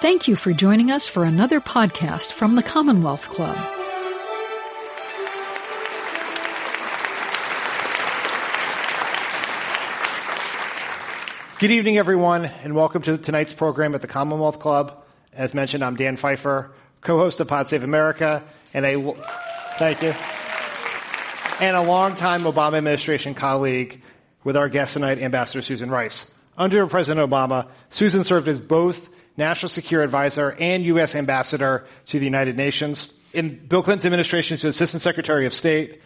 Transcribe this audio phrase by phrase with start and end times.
[0.00, 3.56] Thank you for joining us for another podcast from the Commonwealth Club.
[11.58, 15.02] Good evening, everyone, and welcome to tonight's program at the Commonwealth Club.
[15.32, 16.70] As mentioned, I'm Dan Pfeiffer,
[17.00, 19.14] co-host of Pod Save America, and a
[19.78, 20.14] thank you,
[21.60, 24.00] and a longtime Obama administration colleague
[24.44, 26.32] with our guest tonight, Ambassador Susan Rice.
[26.56, 31.14] Under President Obama, Susan served as both National Security Advisor and U.S.
[31.14, 33.10] Ambassador to the United Nations.
[33.32, 36.02] In Bill Clinton's administration, she was Assistant Secretary of State.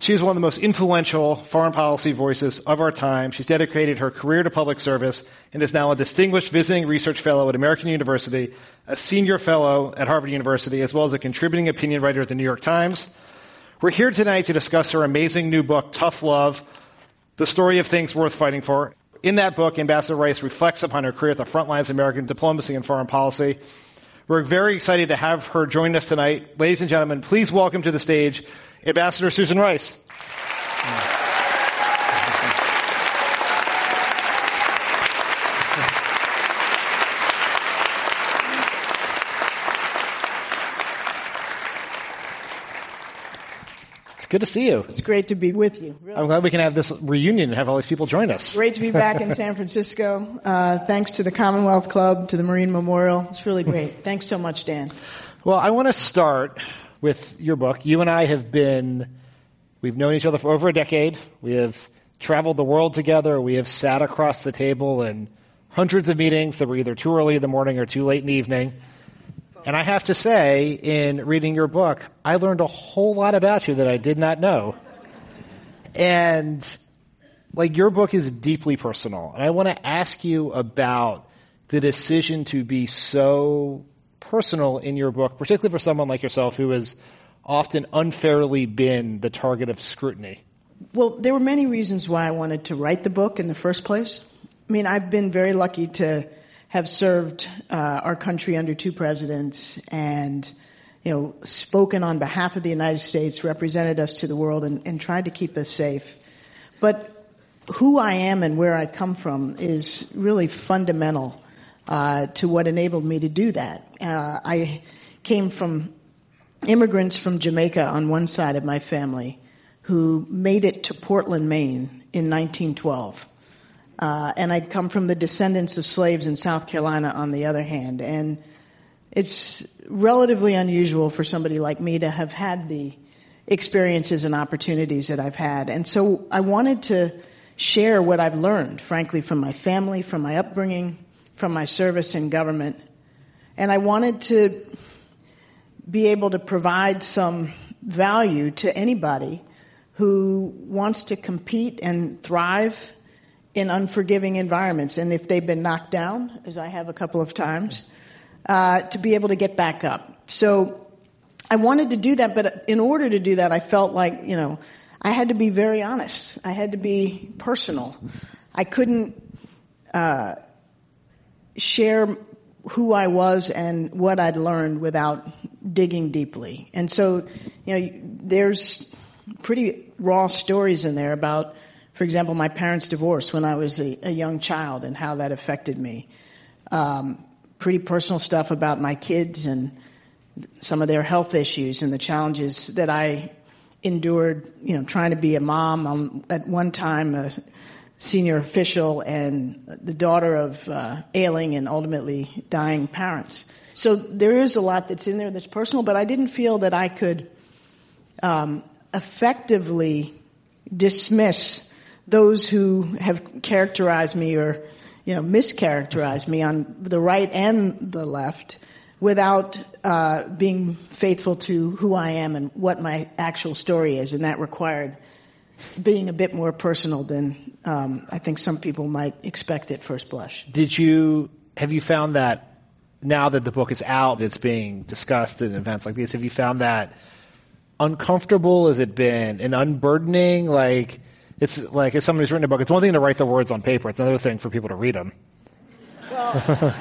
[0.00, 3.30] She is one of the most influential foreign policy voices of our time.
[3.30, 7.48] She's dedicated her career to public service and is now a distinguished visiting research fellow
[7.48, 8.52] at American University,
[8.88, 12.34] a senior fellow at Harvard University, as well as a contributing opinion writer at the
[12.34, 13.08] New York Times.
[13.80, 16.64] We're here tonight to discuss her amazing new book, Tough Love,
[17.36, 18.94] the story of things worth fighting for.
[19.22, 22.26] In that book, Ambassador Rice reflects upon her career at the front lines of American
[22.26, 23.56] diplomacy and foreign policy.
[24.26, 26.58] We're very excited to have her join us tonight.
[26.58, 28.44] Ladies and gentlemen, please welcome to the stage
[28.84, 29.96] Ambassador Susan Rice.
[44.32, 44.82] Good to see you.
[44.88, 45.94] It's great to be with you.
[46.00, 46.18] Really.
[46.18, 48.56] I'm glad we can have this reunion and have all these people join us.
[48.56, 50.40] Great to be back in San Francisco.
[50.52, 53.26] Uh, thanks to the Commonwealth Club, to the Marine Memorial.
[53.30, 53.90] It's really great.
[54.04, 54.90] Thanks so much, Dan.
[55.44, 56.58] Well, I want to start
[57.00, 57.86] with your book.
[57.86, 59.08] You and I have been,
[59.80, 61.16] we've known each other for over a decade.
[61.40, 63.40] We have traveled the world together.
[63.40, 65.28] We have sat across the table in
[65.68, 68.26] hundreds of meetings that were either too early in the morning or too late in
[68.26, 68.72] the evening.
[69.64, 73.68] And I have to say, in reading your book, I learned a whole lot about
[73.68, 74.74] you that I did not know.
[75.94, 76.64] And
[77.54, 79.32] like your book is deeply personal.
[79.34, 81.28] And I want to ask you about
[81.68, 83.86] the decision to be so
[84.18, 86.96] personal in your book, particularly for someone like yourself who has
[87.44, 90.42] often unfairly been the target of scrutiny.
[90.92, 93.84] Well, there were many reasons why I wanted to write the book in the first
[93.84, 94.26] place.
[94.68, 96.28] I mean, I've been very lucky to
[96.72, 100.50] have served uh, our country under two presidents and
[101.02, 104.80] you know spoken on behalf of the United States, represented us to the world, and,
[104.86, 106.18] and tried to keep us safe.
[106.80, 107.28] But
[107.74, 111.42] who I am and where I come from is really fundamental
[111.88, 113.86] uh, to what enabled me to do that.
[114.00, 114.80] Uh, I
[115.24, 115.92] came from
[116.66, 119.38] immigrants from Jamaica on one side of my family
[119.82, 123.28] who made it to Portland, Maine in 1912.
[124.02, 127.62] Uh, and I'd come from the descendants of slaves in South Carolina on the other
[127.62, 128.02] hand.
[128.02, 128.42] And
[129.12, 132.94] it's relatively unusual for somebody like me to have had the
[133.46, 135.70] experiences and opportunities that I've had.
[135.70, 137.12] And so I wanted to
[137.54, 140.98] share what I've learned, frankly, from my family, from my upbringing,
[141.36, 142.80] from my service in government.
[143.56, 144.66] And I wanted to
[145.88, 147.52] be able to provide some
[147.82, 149.42] value to anybody
[149.92, 152.92] who wants to compete and thrive
[153.54, 154.98] in unforgiving environments.
[154.98, 157.88] And if they've been knocked down, as I have a couple of times,
[158.48, 160.30] uh, to be able to get back up.
[160.30, 160.86] So
[161.50, 164.36] I wanted to do that, but in order to do that, I felt like, you
[164.36, 164.58] know,
[165.00, 166.38] I had to be very honest.
[166.44, 167.96] I had to be personal.
[168.54, 169.20] I couldn't
[169.92, 170.36] uh,
[171.56, 172.16] share
[172.70, 175.26] who I was and what I'd learned without
[175.72, 176.70] digging deeply.
[176.72, 177.26] And so,
[177.64, 177.90] you know,
[178.22, 178.94] there's
[179.42, 181.54] pretty raw stories in there about
[181.94, 185.32] for example, my parents' divorce when I was a, a young child and how that
[185.32, 186.08] affected me.
[186.70, 187.24] Um,
[187.58, 189.76] pretty personal stuff about my kids and
[190.60, 193.32] some of their health issues and the challenges that I
[193.82, 195.86] endured, you know, trying to be a mom.
[195.86, 197.30] I'm at one time a
[197.98, 203.44] senior official and the daughter of uh, ailing and ultimately dying parents.
[203.74, 206.74] So there is a lot that's in there that's personal, but I didn't feel that
[206.74, 207.30] I could
[208.22, 210.14] um, effectively
[210.74, 211.68] dismiss
[212.06, 214.62] those who have characterized me or,
[215.04, 218.58] you know, mischaracterized me on the right and the left
[219.00, 224.24] without uh, being faithful to who I am and what my actual story is, and
[224.24, 224.96] that required
[225.80, 230.10] being a bit more personal than um, I think some people might expect at first
[230.10, 230.46] blush.
[230.50, 232.62] Did you have you found that
[233.02, 236.12] now that the book is out, it's being discussed in events like these?
[236.12, 236.92] Have you found that
[237.78, 238.68] uncomfortable?
[238.68, 240.46] Has it been an unburdening?
[240.46, 241.00] Like
[241.42, 243.62] it's like if somebody's written a book, it's one thing to write the words on
[243.62, 243.90] paper.
[243.90, 245.12] It's another thing for people to read them.
[246.08, 246.74] Well,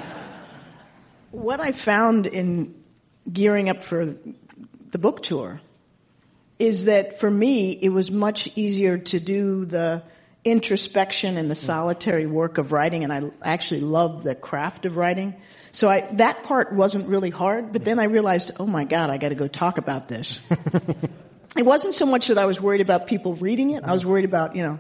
[1.32, 2.76] what I found in
[3.32, 4.16] gearing up for
[4.92, 5.60] the book tour
[6.60, 10.04] is that for me, it was much easier to do the
[10.44, 11.66] introspection and the mm.
[11.66, 15.34] solitary work of writing, and I actually love the craft of writing.
[15.72, 17.86] So I, that part wasn't really hard, but mm.
[17.86, 20.40] then I realized, oh my God, I got to go talk about this.
[21.58, 23.84] it wasn't so much that I was worried about people reading it.
[23.84, 24.80] I was worried about, you know,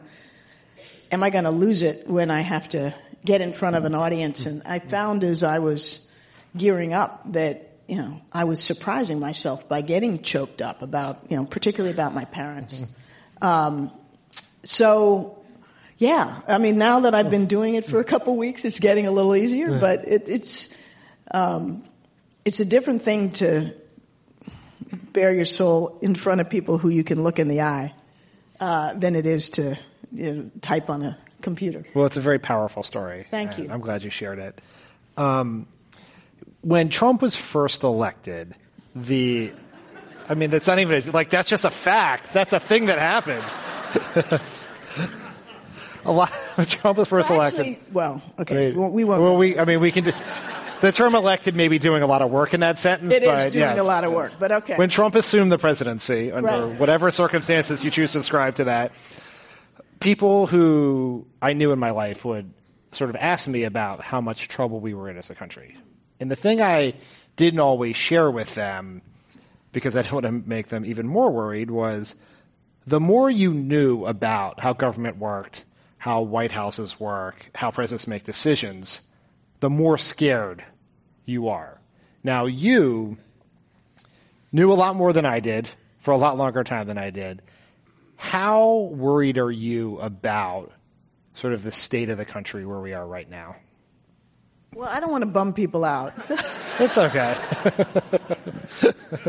[1.11, 2.95] am I going to lose it when I have to
[3.25, 4.45] get in front of an audience?
[4.45, 6.07] And I found as I was
[6.55, 11.35] gearing up that, you know, I was surprising myself by getting choked up about, you
[11.35, 12.83] know, particularly about my parents.
[13.43, 13.89] Um,
[14.63, 15.41] so
[15.97, 19.07] yeah, I mean, now that I've been doing it for a couple weeks, it's getting
[19.07, 20.69] a little easier, but it, it's,
[21.31, 21.83] um,
[22.45, 23.73] it's a different thing to
[24.91, 27.93] bare your soul in front of people who you can look in the eye,
[28.59, 29.77] uh, than it is to
[30.11, 31.85] you know, type on a computer.
[31.93, 33.25] Well, it's a very powerful story.
[33.31, 33.69] Thank you.
[33.71, 34.59] I'm glad you shared it.
[35.17, 35.67] Um,
[36.61, 38.53] when Trump was first elected,
[38.95, 39.51] the,
[40.29, 42.33] I mean, that's not even like that's just a fact.
[42.33, 43.43] That's a thing that happened.
[46.05, 46.31] a lot.
[46.67, 47.77] Trump was first Well, elected.
[47.91, 49.21] well, okay, I mean, we won't- we won't.
[49.21, 49.57] Well, we.
[49.59, 50.03] I mean, we can.
[50.05, 50.11] Do,
[50.81, 53.13] the term elected may be doing a lot of work in that sentence.
[53.13, 54.75] It is but doing yes, a lot of work, but okay.
[54.75, 56.79] When Trump assumed the presidency, under Right.
[56.79, 58.91] whatever circumstances you choose to ascribe to that,
[59.99, 62.53] people who I knew in my life would
[62.91, 65.77] sort of ask me about how much trouble we were in as a country.
[66.19, 66.93] And the thing I
[67.35, 69.01] didn't always share with them,
[69.71, 72.15] because I didn't want to make them even more worried, was
[72.85, 75.63] the more you knew about how government worked,
[75.97, 79.01] how White Houses work, how presidents make decisions,
[79.59, 80.63] the more scared
[81.25, 81.79] you are.
[82.23, 83.17] Now, you
[84.51, 85.69] knew a lot more than I did
[85.99, 87.41] for a lot longer time than I did.
[88.15, 90.71] How worried are you about
[91.33, 93.55] sort of the state of the country where we are right now?
[94.73, 96.13] well, I don't want to bum people out.
[96.79, 97.37] It's okay.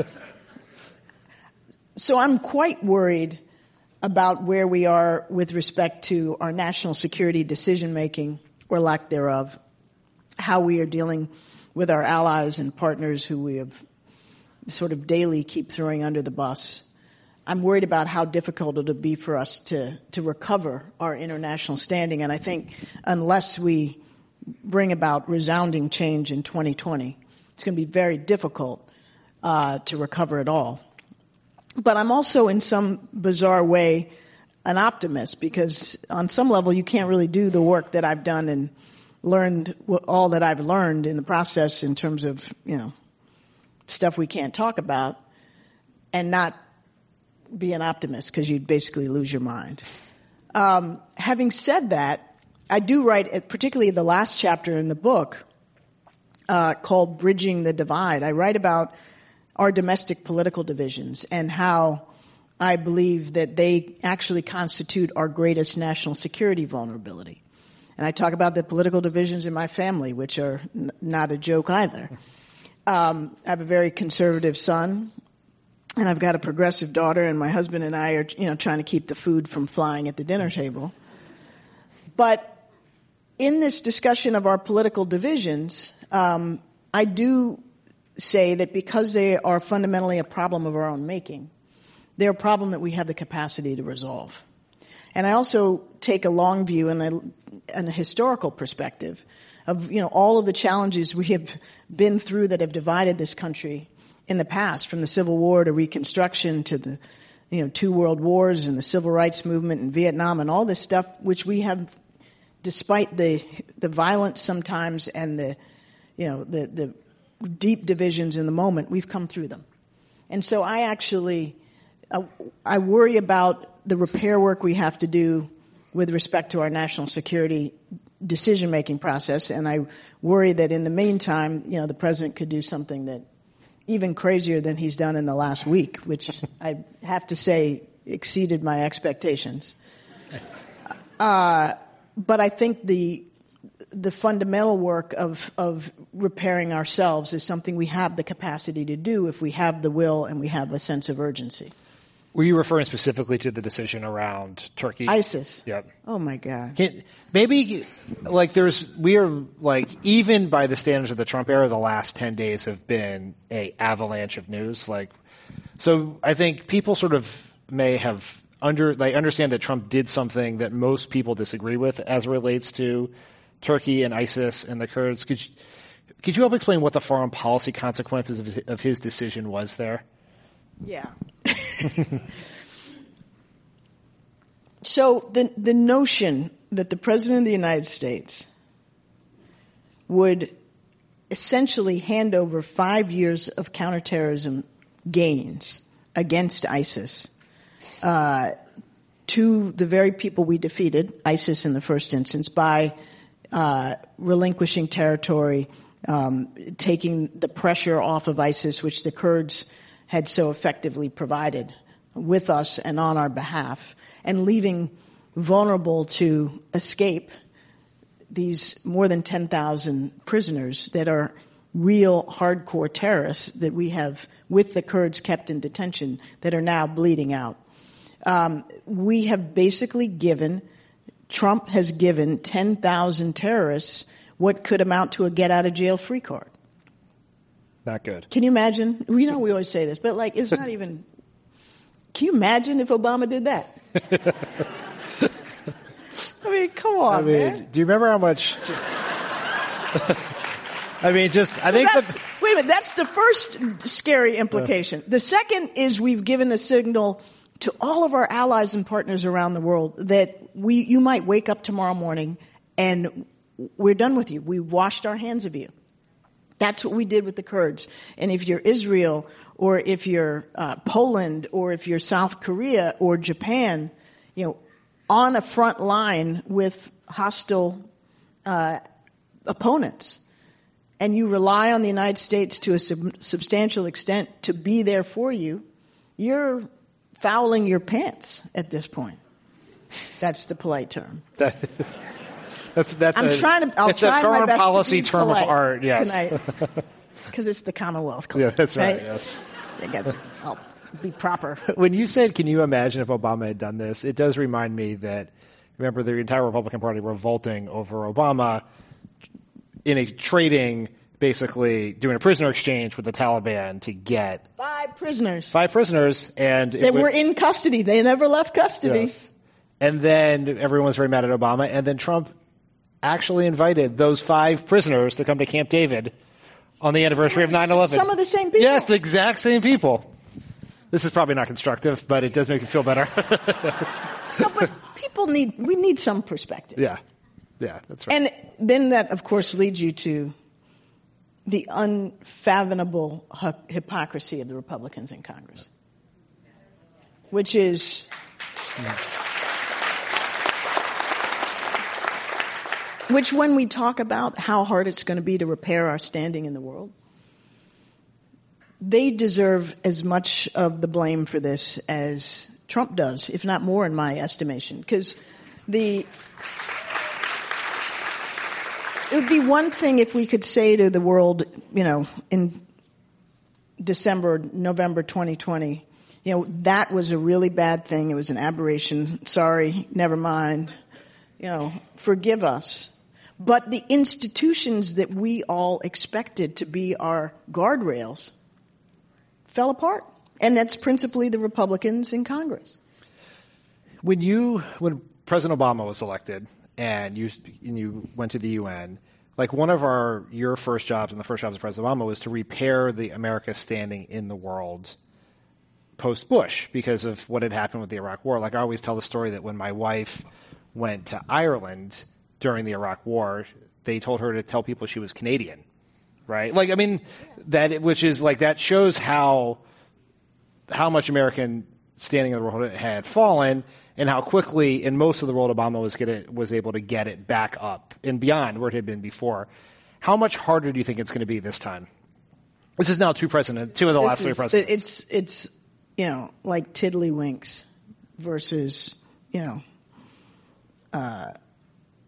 [1.96, 3.38] So I'm quite worried
[4.02, 9.58] about where we are with respect to our national security decision making or lack thereof,
[10.38, 11.28] how we are dealing
[11.74, 13.84] with our allies and partners who we have
[14.68, 16.84] sort of daily keep throwing under the bus.
[17.46, 22.22] I'm worried about how difficult it'll be for us to, to recover our international standing.
[22.22, 22.74] And I think
[23.04, 24.00] unless we
[24.62, 27.18] bring about resounding change in 2020,
[27.54, 28.88] it's going to be very difficult
[29.42, 30.80] uh, to recover at all.
[31.74, 34.10] But I'm also, in some bizarre way,
[34.64, 38.48] an optimist because on some level you can't really do the work that I've done
[38.48, 38.70] and
[39.22, 39.74] learned
[40.08, 42.92] all that I've learned in the process in terms of, you know,
[43.86, 45.20] stuff we can't talk about
[46.12, 46.56] and not
[47.56, 49.82] be an optimist because you'd basically lose your mind.
[50.54, 52.36] Um, having said that,
[52.68, 55.44] I do write, uh, particularly the last chapter in the book,
[56.48, 58.22] uh, called Bridging the Divide.
[58.22, 58.94] I write about
[59.56, 62.08] our domestic political divisions and how
[62.58, 67.42] I believe that they actually constitute our greatest national security vulnerability.
[67.96, 71.38] And I talk about the political divisions in my family, which are n- not a
[71.38, 72.10] joke either.
[72.86, 75.12] Um, I have a very conservative son,
[75.96, 78.78] and I've got a progressive daughter, and my husband and I are, you know, trying
[78.78, 80.92] to keep the food from flying at the dinner table.
[82.16, 82.48] But
[83.38, 86.60] in this discussion of our political divisions, um,
[86.92, 87.62] I do
[88.16, 91.50] say that because they are fundamentally a problem of our own making,
[92.16, 94.44] they're a problem that we have the capacity to resolve.
[95.14, 97.20] And I also take a long view and a,
[97.74, 99.24] and a historical perspective
[99.66, 101.56] of, you know, all of the challenges we have
[101.94, 103.88] been through that have divided this country
[104.26, 106.98] in the past, from the Civil War to Reconstruction to the,
[107.50, 110.80] you know, two world wars and the Civil Rights Movement and Vietnam and all this
[110.80, 111.94] stuff, which we have,
[112.62, 113.44] despite the,
[113.78, 115.56] the violence sometimes and the,
[116.16, 116.94] you know, the, the
[117.48, 119.64] deep divisions in the moment, we've come through them.
[120.30, 121.56] And so I actually,
[122.10, 122.22] uh,
[122.64, 125.50] I worry about the repair work we have to do
[125.92, 127.74] with respect to our national security
[128.24, 129.50] decision making process.
[129.50, 129.86] And I
[130.20, 133.22] worry that in the meantime, you know, the president could do something that
[133.86, 136.30] even crazier than he's done in the last week, which
[136.60, 139.74] I have to say exceeded my expectations.
[141.18, 141.74] Uh,
[142.16, 143.24] but I think the
[143.90, 149.26] the fundamental work of of repairing ourselves is something we have the capacity to do
[149.26, 151.72] if we have the will and we have a sense of urgency.
[152.34, 155.06] Were you referring specifically to the decision around Turkey?
[155.06, 155.62] ISIS.
[155.66, 155.90] Yep.
[156.06, 156.76] Oh my God.
[156.76, 157.84] Can, maybe
[158.22, 159.28] like there's we are
[159.60, 163.34] like even by the standards of the Trump era, the last ten days have been
[163.50, 164.88] a avalanche of news.
[164.88, 165.10] Like,
[165.76, 170.58] so I think people sort of may have under they understand that Trump did something
[170.58, 173.12] that most people disagree with as it relates to
[173.60, 175.24] Turkey and ISIS and the Kurds.
[175.24, 175.50] Could you,
[176.22, 179.76] could you help explain what the foreign policy consequences of his, of his decision was
[179.76, 180.04] there?
[180.84, 181.06] Yeah.
[184.82, 188.46] so the the notion that the president of the United States
[190.08, 190.54] would
[191.30, 194.64] essentially hand over five years of counterterrorism
[195.10, 195.82] gains
[196.14, 197.28] against ISIS
[198.02, 198.50] uh,
[199.28, 202.94] to the very people we defeated, ISIS in the first instance, by
[203.50, 205.68] uh, relinquishing territory,
[206.06, 209.64] um, taking the pressure off of ISIS, which the Kurds
[210.12, 211.74] had so effectively provided
[212.12, 214.90] with us and on our behalf, and leaving
[215.34, 217.30] vulnerable to escape
[218.30, 221.32] these more than 10,000 prisoners that are
[221.72, 226.86] real hardcore terrorists that we have with the Kurds kept in detention that are now
[226.86, 227.56] bleeding out.
[228.26, 230.60] Um, we have basically given,
[231.30, 234.04] Trump has given 10,000 terrorists
[234.36, 236.51] what could amount to a get out of jail free card.
[237.84, 238.28] Not good.
[238.30, 239.04] Can you imagine?
[239.08, 241.04] We know we always say this, but like, it's not even,
[242.14, 243.76] can you imagine if Obama did that?
[246.44, 247.68] I mean, come on, I mean, man.
[247.70, 248.56] do you remember how much?
[251.02, 252.68] I mean, just I So think the, wait a minute.
[252.68, 253.58] That's the first
[253.88, 255.02] scary implication.
[255.06, 257.20] The second is we've given a signal
[257.60, 261.48] to all of our allies and partners around the world that we, you might wake
[261.48, 262.38] up tomorrow morning
[262.76, 263.24] and
[263.76, 264.40] we're done with you.
[264.40, 265.70] We've washed our hands of you.
[266.62, 267.88] That's what we did with the Kurds.
[268.16, 269.26] And if you're Israel
[269.56, 273.90] or if you're uh, Poland or if you're South Korea or Japan,
[274.36, 274.56] you know,
[275.10, 277.82] on a front line with hostile
[278.46, 278.78] uh,
[279.44, 280.20] opponents,
[281.00, 285.02] and you rely on the United States to a sub- substantial extent to be there
[285.02, 285.64] for you,
[286.16, 286.62] you're
[287.18, 289.18] fouling your pants at this point.
[290.20, 291.22] That's the polite term.
[292.74, 293.80] that, that's that's I'm a, trying to.
[293.80, 295.82] I'll it's try a foreign policy term of art.
[295.82, 296.14] Yes.
[297.26, 298.42] Because it's the Commonwealth Club.
[298.42, 299.00] yeah, that's right.
[299.00, 299.42] Yes.
[299.80, 300.14] They got.
[300.44, 300.58] I'll
[301.00, 301.56] be proper.
[301.76, 304.96] When you said, "Can you imagine if Obama had done this?" It does remind me
[304.96, 305.30] that
[305.78, 308.64] remember the entire Republican Party revolting over Obama
[309.86, 315.48] in a trading, basically doing a prisoner exchange with the Taliban to get Five prisoners
[315.48, 317.82] five prisoners, and they were in custody.
[317.82, 319.00] They never left custody.
[319.00, 319.30] Yes.
[319.80, 322.28] And then everyone was very mad at Obama, and then Trump
[323.02, 326.12] actually invited those five prisoners to come to Camp David
[326.80, 327.88] on the anniversary of 9/11.
[327.88, 328.60] Some of the same people.
[328.60, 330.08] Yes, the exact same people.
[330.90, 333.08] This is probably not constructive, but it does make me feel better.
[334.40, 335.52] No, but people need.
[335.58, 336.78] We need some perspective.
[336.78, 336.96] yeah,
[337.60, 338.16] yeah, that's right.
[338.16, 340.32] And then that, of course, leads you to
[341.46, 343.26] the unfathomable
[343.68, 345.68] hypocrisy of the Republicans in Congress,
[347.28, 348.06] which is
[348.76, 349.31] mm.
[353.12, 356.44] Which when we talk about how hard it's going to be to repair our standing
[356.44, 356.92] in the world,
[358.80, 363.86] they deserve as much of the blame for this as Trump does, if not more
[363.86, 364.80] in my estimation.
[364.80, 365.14] Because
[365.68, 366.06] the,
[369.10, 372.66] it would be one thing if we could say to the world, you know, in
[373.82, 375.86] December, November 2020,
[376.24, 378.10] you know, that was a really bad thing.
[378.10, 379.26] It was an aberration.
[379.26, 380.72] Sorry, never mind.
[381.38, 382.91] You know, forgive us.
[383.44, 388.30] But the institutions that we all expected to be our guardrails
[389.46, 390.04] fell apart.
[390.40, 392.78] And that's principally the Republicans in Congress.
[394.02, 396.46] when you when President Obama was elected
[396.76, 397.30] and you
[397.64, 398.98] and you went to the UN,
[399.36, 402.20] like one of our your first jobs and the first jobs of President Obama was
[402.20, 404.96] to repair the America's standing in the world
[405.96, 408.40] post Bush because of what had happened with the Iraq War.
[408.40, 410.24] Like I always tell the story that when my wife
[410.74, 412.04] went to Ireland
[412.42, 413.46] during the Iraq War,
[413.84, 415.64] they told her to tell people she was Canadian.
[416.26, 416.54] Right?
[416.54, 417.00] Like I mean
[417.48, 419.58] that which is like that shows how
[420.70, 423.64] how much American standing in the world had fallen
[423.96, 426.80] and how quickly in most of the world Obama was get it, was able to
[426.80, 429.48] get it back up and beyond where it had been before.
[430.00, 431.86] How much harder do you think it's going to be this time?
[432.78, 434.72] This is now two presidents, two of the This last three presidents.
[434.72, 435.48] It's, it's,
[435.96, 437.64] you know, like tiddlywinks
[438.18, 438.96] versus,
[439.30, 439.62] you know,
[440.92, 441.32] uh,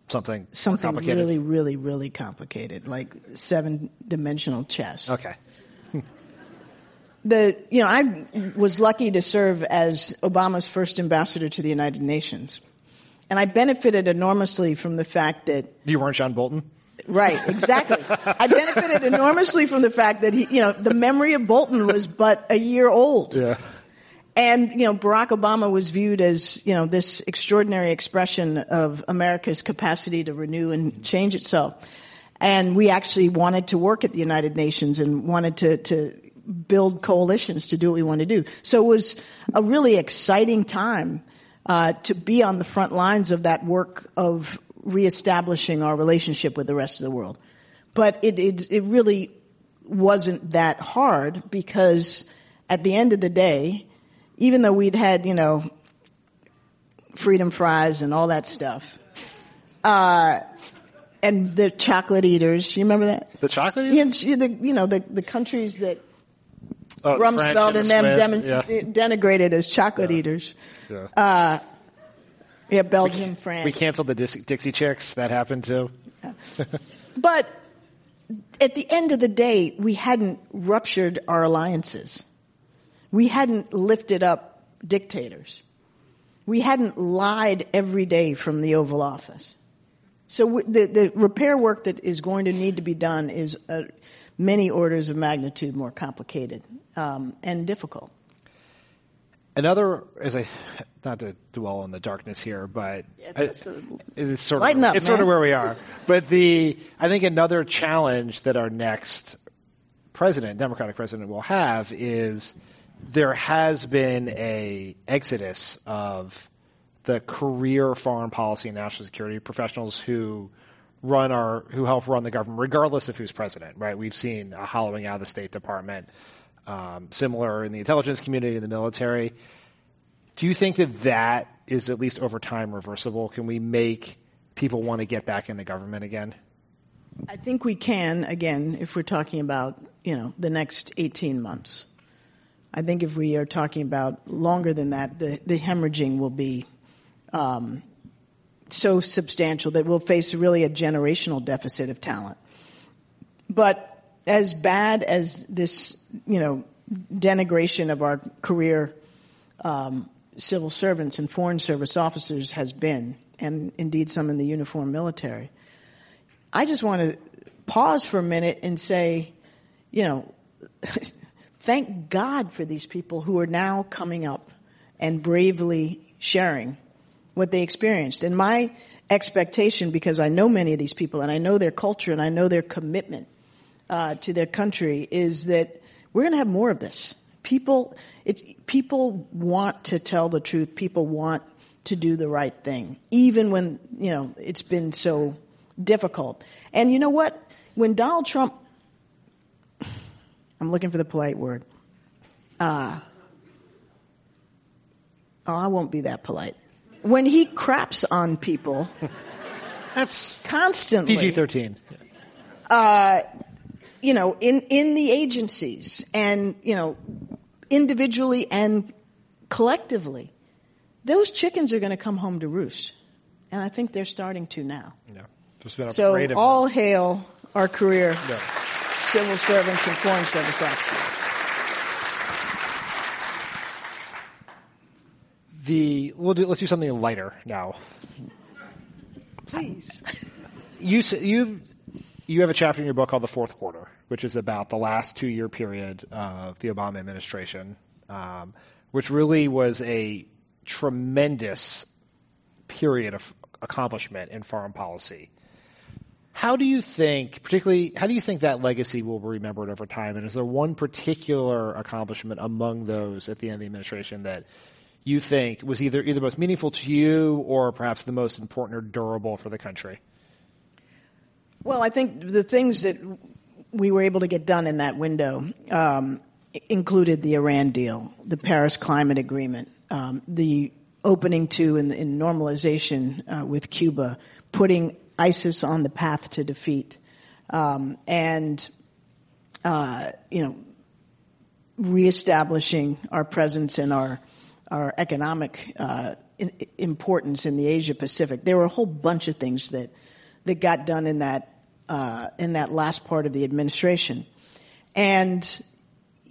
[0.09, 5.11] something something really, really, really complicated, like seven dimensional chess.
[5.11, 5.35] okay.
[7.27, 12.03] The, you know, I was lucky to serve as Obama's first ambassador to the United
[12.03, 12.61] Nations.
[13.31, 16.71] And I benefited enormously from the fact that You weren't John Bolton.
[17.07, 17.97] Right, exactly.
[18.09, 22.07] I benefited enormously from the fact that he, you know, the memory of Bolton was
[22.07, 23.35] but a year old.
[23.35, 23.57] Yeah.
[24.37, 29.63] And, you know, Barack Obama was viewed as, you know, this extraordinary expression of America's
[29.63, 31.77] capacity to renew and change itself.
[32.41, 36.21] And we actually wanted to work at the United Nations and wanted to, to
[36.67, 38.45] build coalitions to do what we want to do.
[38.63, 39.17] So it was
[39.55, 41.23] a really exciting time,
[41.67, 46.67] uh, to be on the front lines of that work of reestablishing our relationship with
[46.67, 47.39] the rest of the world.
[47.95, 49.31] But it, it, it really
[49.85, 52.25] wasn't that hard because
[52.69, 53.87] at the end of the day,
[54.39, 55.65] even though we'd had, you know,
[57.17, 58.99] freedom fries and all that stuff,
[59.85, 60.41] uh,
[61.23, 63.41] and the chocolate eaters, you remember that?
[63.41, 66.01] The chocolate Yeah, the, you know, the, the countries that
[67.07, 68.63] Oh, Rumsfeld and the them dem- yeah.
[68.81, 70.55] denigrated as chocolate eaters.
[70.89, 71.61] Yeah.
[72.71, 73.67] Yeah, Belgium, France.
[73.67, 75.15] we canceled the Dixie Chicks.
[75.15, 75.91] That happened too.
[77.17, 77.47] But
[78.59, 82.25] at the end of the day, we hadn't ruptured our alliances.
[83.15, 85.63] We hadn't lifted up dictators.
[86.47, 89.55] We hadn't lied every day from the Oval Office.
[90.27, 93.57] So w- the, the repair work that is going to need to be done is
[93.69, 93.83] uh,
[94.37, 96.65] many orders of magnitude more complicated
[96.97, 98.11] um, and difficult.
[99.55, 100.49] Another, as I,
[101.05, 103.65] not to dwell on the darkness here, but I, that's
[104.17, 105.77] it's sort of up, it's sort of where we are.
[106.09, 109.37] But the I think another challenge that our next
[110.13, 112.55] president, Democratic president, will have is
[113.11, 116.49] there has been a exodus of
[117.05, 120.51] the career foreign policy and national security professionals who
[121.03, 123.77] run our who help run the government, regardless of who's president.
[123.79, 123.97] Right?
[123.97, 126.09] We've seen a hollowing out of the State Department,
[126.67, 129.33] um, similar in the intelligence community, in the military.
[130.37, 133.29] Do you think that that is at least over time reversible?
[133.29, 134.19] Can we make
[134.55, 136.35] people want to get back into government again?
[137.29, 141.87] I think we can, again, if we're talking about, you know, the next 18 months.
[142.77, 146.67] I think if we are talking about longer than that, the, the hemorrhaging will be
[147.33, 147.85] um,
[148.69, 152.37] so substantial that we'll face really a generational deficit of talent.
[153.49, 156.65] But as bad as this, you know,
[157.13, 158.93] denigration of our career
[159.65, 164.93] um, civil servants and foreign service officers has been, and indeed some in the uniformed
[164.93, 165.49] military,
[166.53, 167.19] I just want to
[167.67, 169.33] pause for a minute and say,
[169.93, 170.35] you know,
[171.65, 174.51] thank God for these people who are now coming up
[175.01, 176.77] and bravely sharing
[177.35, 178.23] what they experienced.
[178.23, 178.71] And my
[179.11, 182.29] expectation, because I know many of these people and I know their culture and I
[182.29, 183.29] know their commitment
[183.89, 185.81] uh, to their country, is that
[186.13, 187.15] we're going to have more of this.
[187.43, 190.75] People, it's, people want to tell the truth.
[190.75, 191.43] People want
[191.85, 195.37] to do the right thing, even when you know it's been so
[195.83, 196.43] difficult.
[196.73, 197.39] And you know what?
[197.75, 198.55] When Donald Trump,
[200.65, 201.63] I'm looking for the polite word.
[202.59, 202.99] Uh,
[205.47, 206.57] oh, I won't be that polite.
[207.03, 208.89] When he craps on people
[209.95, 211.77] That's constantly, PG thirteen.
[214.01, 216.97] you know, in, in the agencies and, you know,
[217.71, 218.93] individually and
[219.51, 220.33] collectively,
[221.05, 222.93] those chickens are going to come home to roost.
[223.53, 224.95] And I think they're starting to now.
[225.15, 227.25] Yeah, So all hail
[227.55, 228.41] our career Yeah.
[229.05, 231.25] Civil servants and foreign service officers.
[235.65, 236.13] the.
[236.17, 237.77] We'll do, let's do something lighter now.
[239.47, 240.03] Please.
[240.81, 241.61] You you
[242.27, 244.77] you have a chapter in your book called the Fourth Quarter, which is about the
[244.77, 247.77] last two year period of the Obama administration,
[248.09, 248.55] um,
[248.91, 250.27] which really was a
[250.65, 251.87] tremendous
[252.69, 255.31] period of accomplishment in foreign policy.
[256.35, 259.87] How do you think, particularly, how do you think that legacy will be remembered over
[259.87, 260.17] time?
[260.17, 264.45] And is there one particular accomplishment among those at the end of the administration that
[265.05, 268.81] you think was either either most meaningful to you or perhaps the most important or
[268.81, 270.01] durable for the country?
[271.63, 272.99] Well, I think the things that
[273.71, 276.21] we were able to get done in that window um,
[276.69, 280.73] included the Iran deal, the Paris Climate Agreement, um, the
[281.05, 284.19] opening to and, normalization uh, with Cuba,
[284.51, 286.99] putting ISIS on the path to defeat,
[287.51, 288.69] um, and
[289.65, 290.57] uh, you know,
[291.79, 294.21] reestablishing our presence and our
[294.71, 298.45] our economic uh, in, importance in the Asia Pacific.
[298.45, 299.91] There were a whole bunch of things that
[300.45, 304.27] that got done in that uh, in that last part of the administration,
[304.95, 305.61] and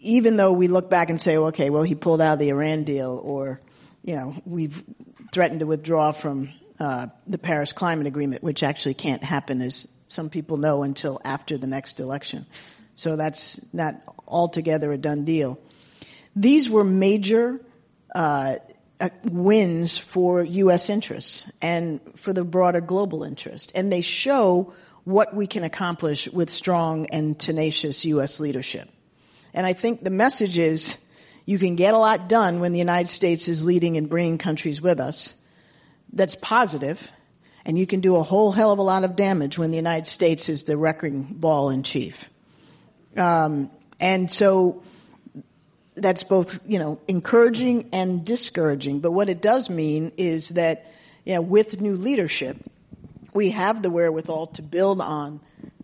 [0.01, 2.83] even though we look back and say, okay, well, he pulled out of the Iran
[2.83, 3.61] deal, or
[4.03, 4.83] you know, we've
[5.31, 10.29] threatened to withdraw from uh, the Paris Climate Agreement, which actually can't happen, as some
[10.29, 12.45] people know, until after the next election.
[12.95, 15.59] So that's not altogether a done deal.
[16.35, 17.59] These were major
[18.13, 18.55] uh,
[18.99, 20.89] uh, wins for U.S.
[20.89, 26.49] interests and for the broader global interest, and they show what we can accomplish with
[26.49, 28.39] strong and tenacious U.S.
[28.39, 28.89] leadership.
[29.53, 30.97] And I think the message is,
[31.45, 34.81] you can get a lot done when the United States is leading and bringing countries
[34.81, 35.35] with us.
[36.15, 37.11] That's positive,
[37.65, 40.07] and you can do a whole hell of a lot of damage when the United
[40.07, 42.29] States is the wrecking ball in chief.
[43.17, 44.83] Um, and so
[45.95, 48.99] that's both, you know, encouraging and discouraging.
[48.99, 50.91] But what it does mean is that,
[51.25, 52.57] you know, with new leadership,
[53.33, 55.39] we have the wherewithal to build on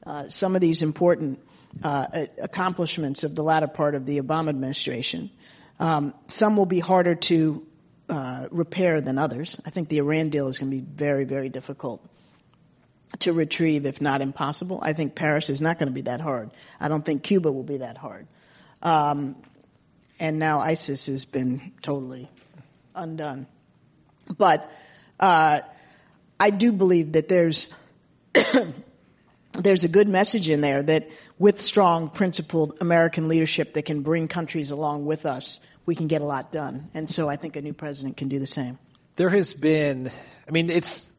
[0.05, 1.39] uh, some of these important
[1.83, 2.07] uh,
[2.41, 5.29] accomplishments of the latter part of the Obama administration.
[5.79, 7.65] Um, some will be harder to
[8.09, 9.59] uh, repair than others.
[9.65, 12.05] I think the Iran deal is going to be very, very difficult
[13.19, 14.79] to retrieve, if not impossible.
[14.81, 16.51] I think Paris is not going to be that hard.
[16.79, 18.27] I don't think Cuba will be that hard.
[18.81, 19.35] Um,
[20.19, 22.29] and now ISIS has been totally
[22.95, 23.47] undone.
[24.37, 24.71] But
[25.19, 25.61] uh,
[26.39, 27.73] I do believe that there's
[29.53, 34.27] there's a good message in there that with strong, principled American leadership that can bring
[34.27, 35.59] countries along with us,
[35.89, 36.87] we can get a lot done.
[36.93, 38.77] And so I think a new president can do the same.
[39.15, 40.11] There has been,
[40.47, 41.11] I mean, it's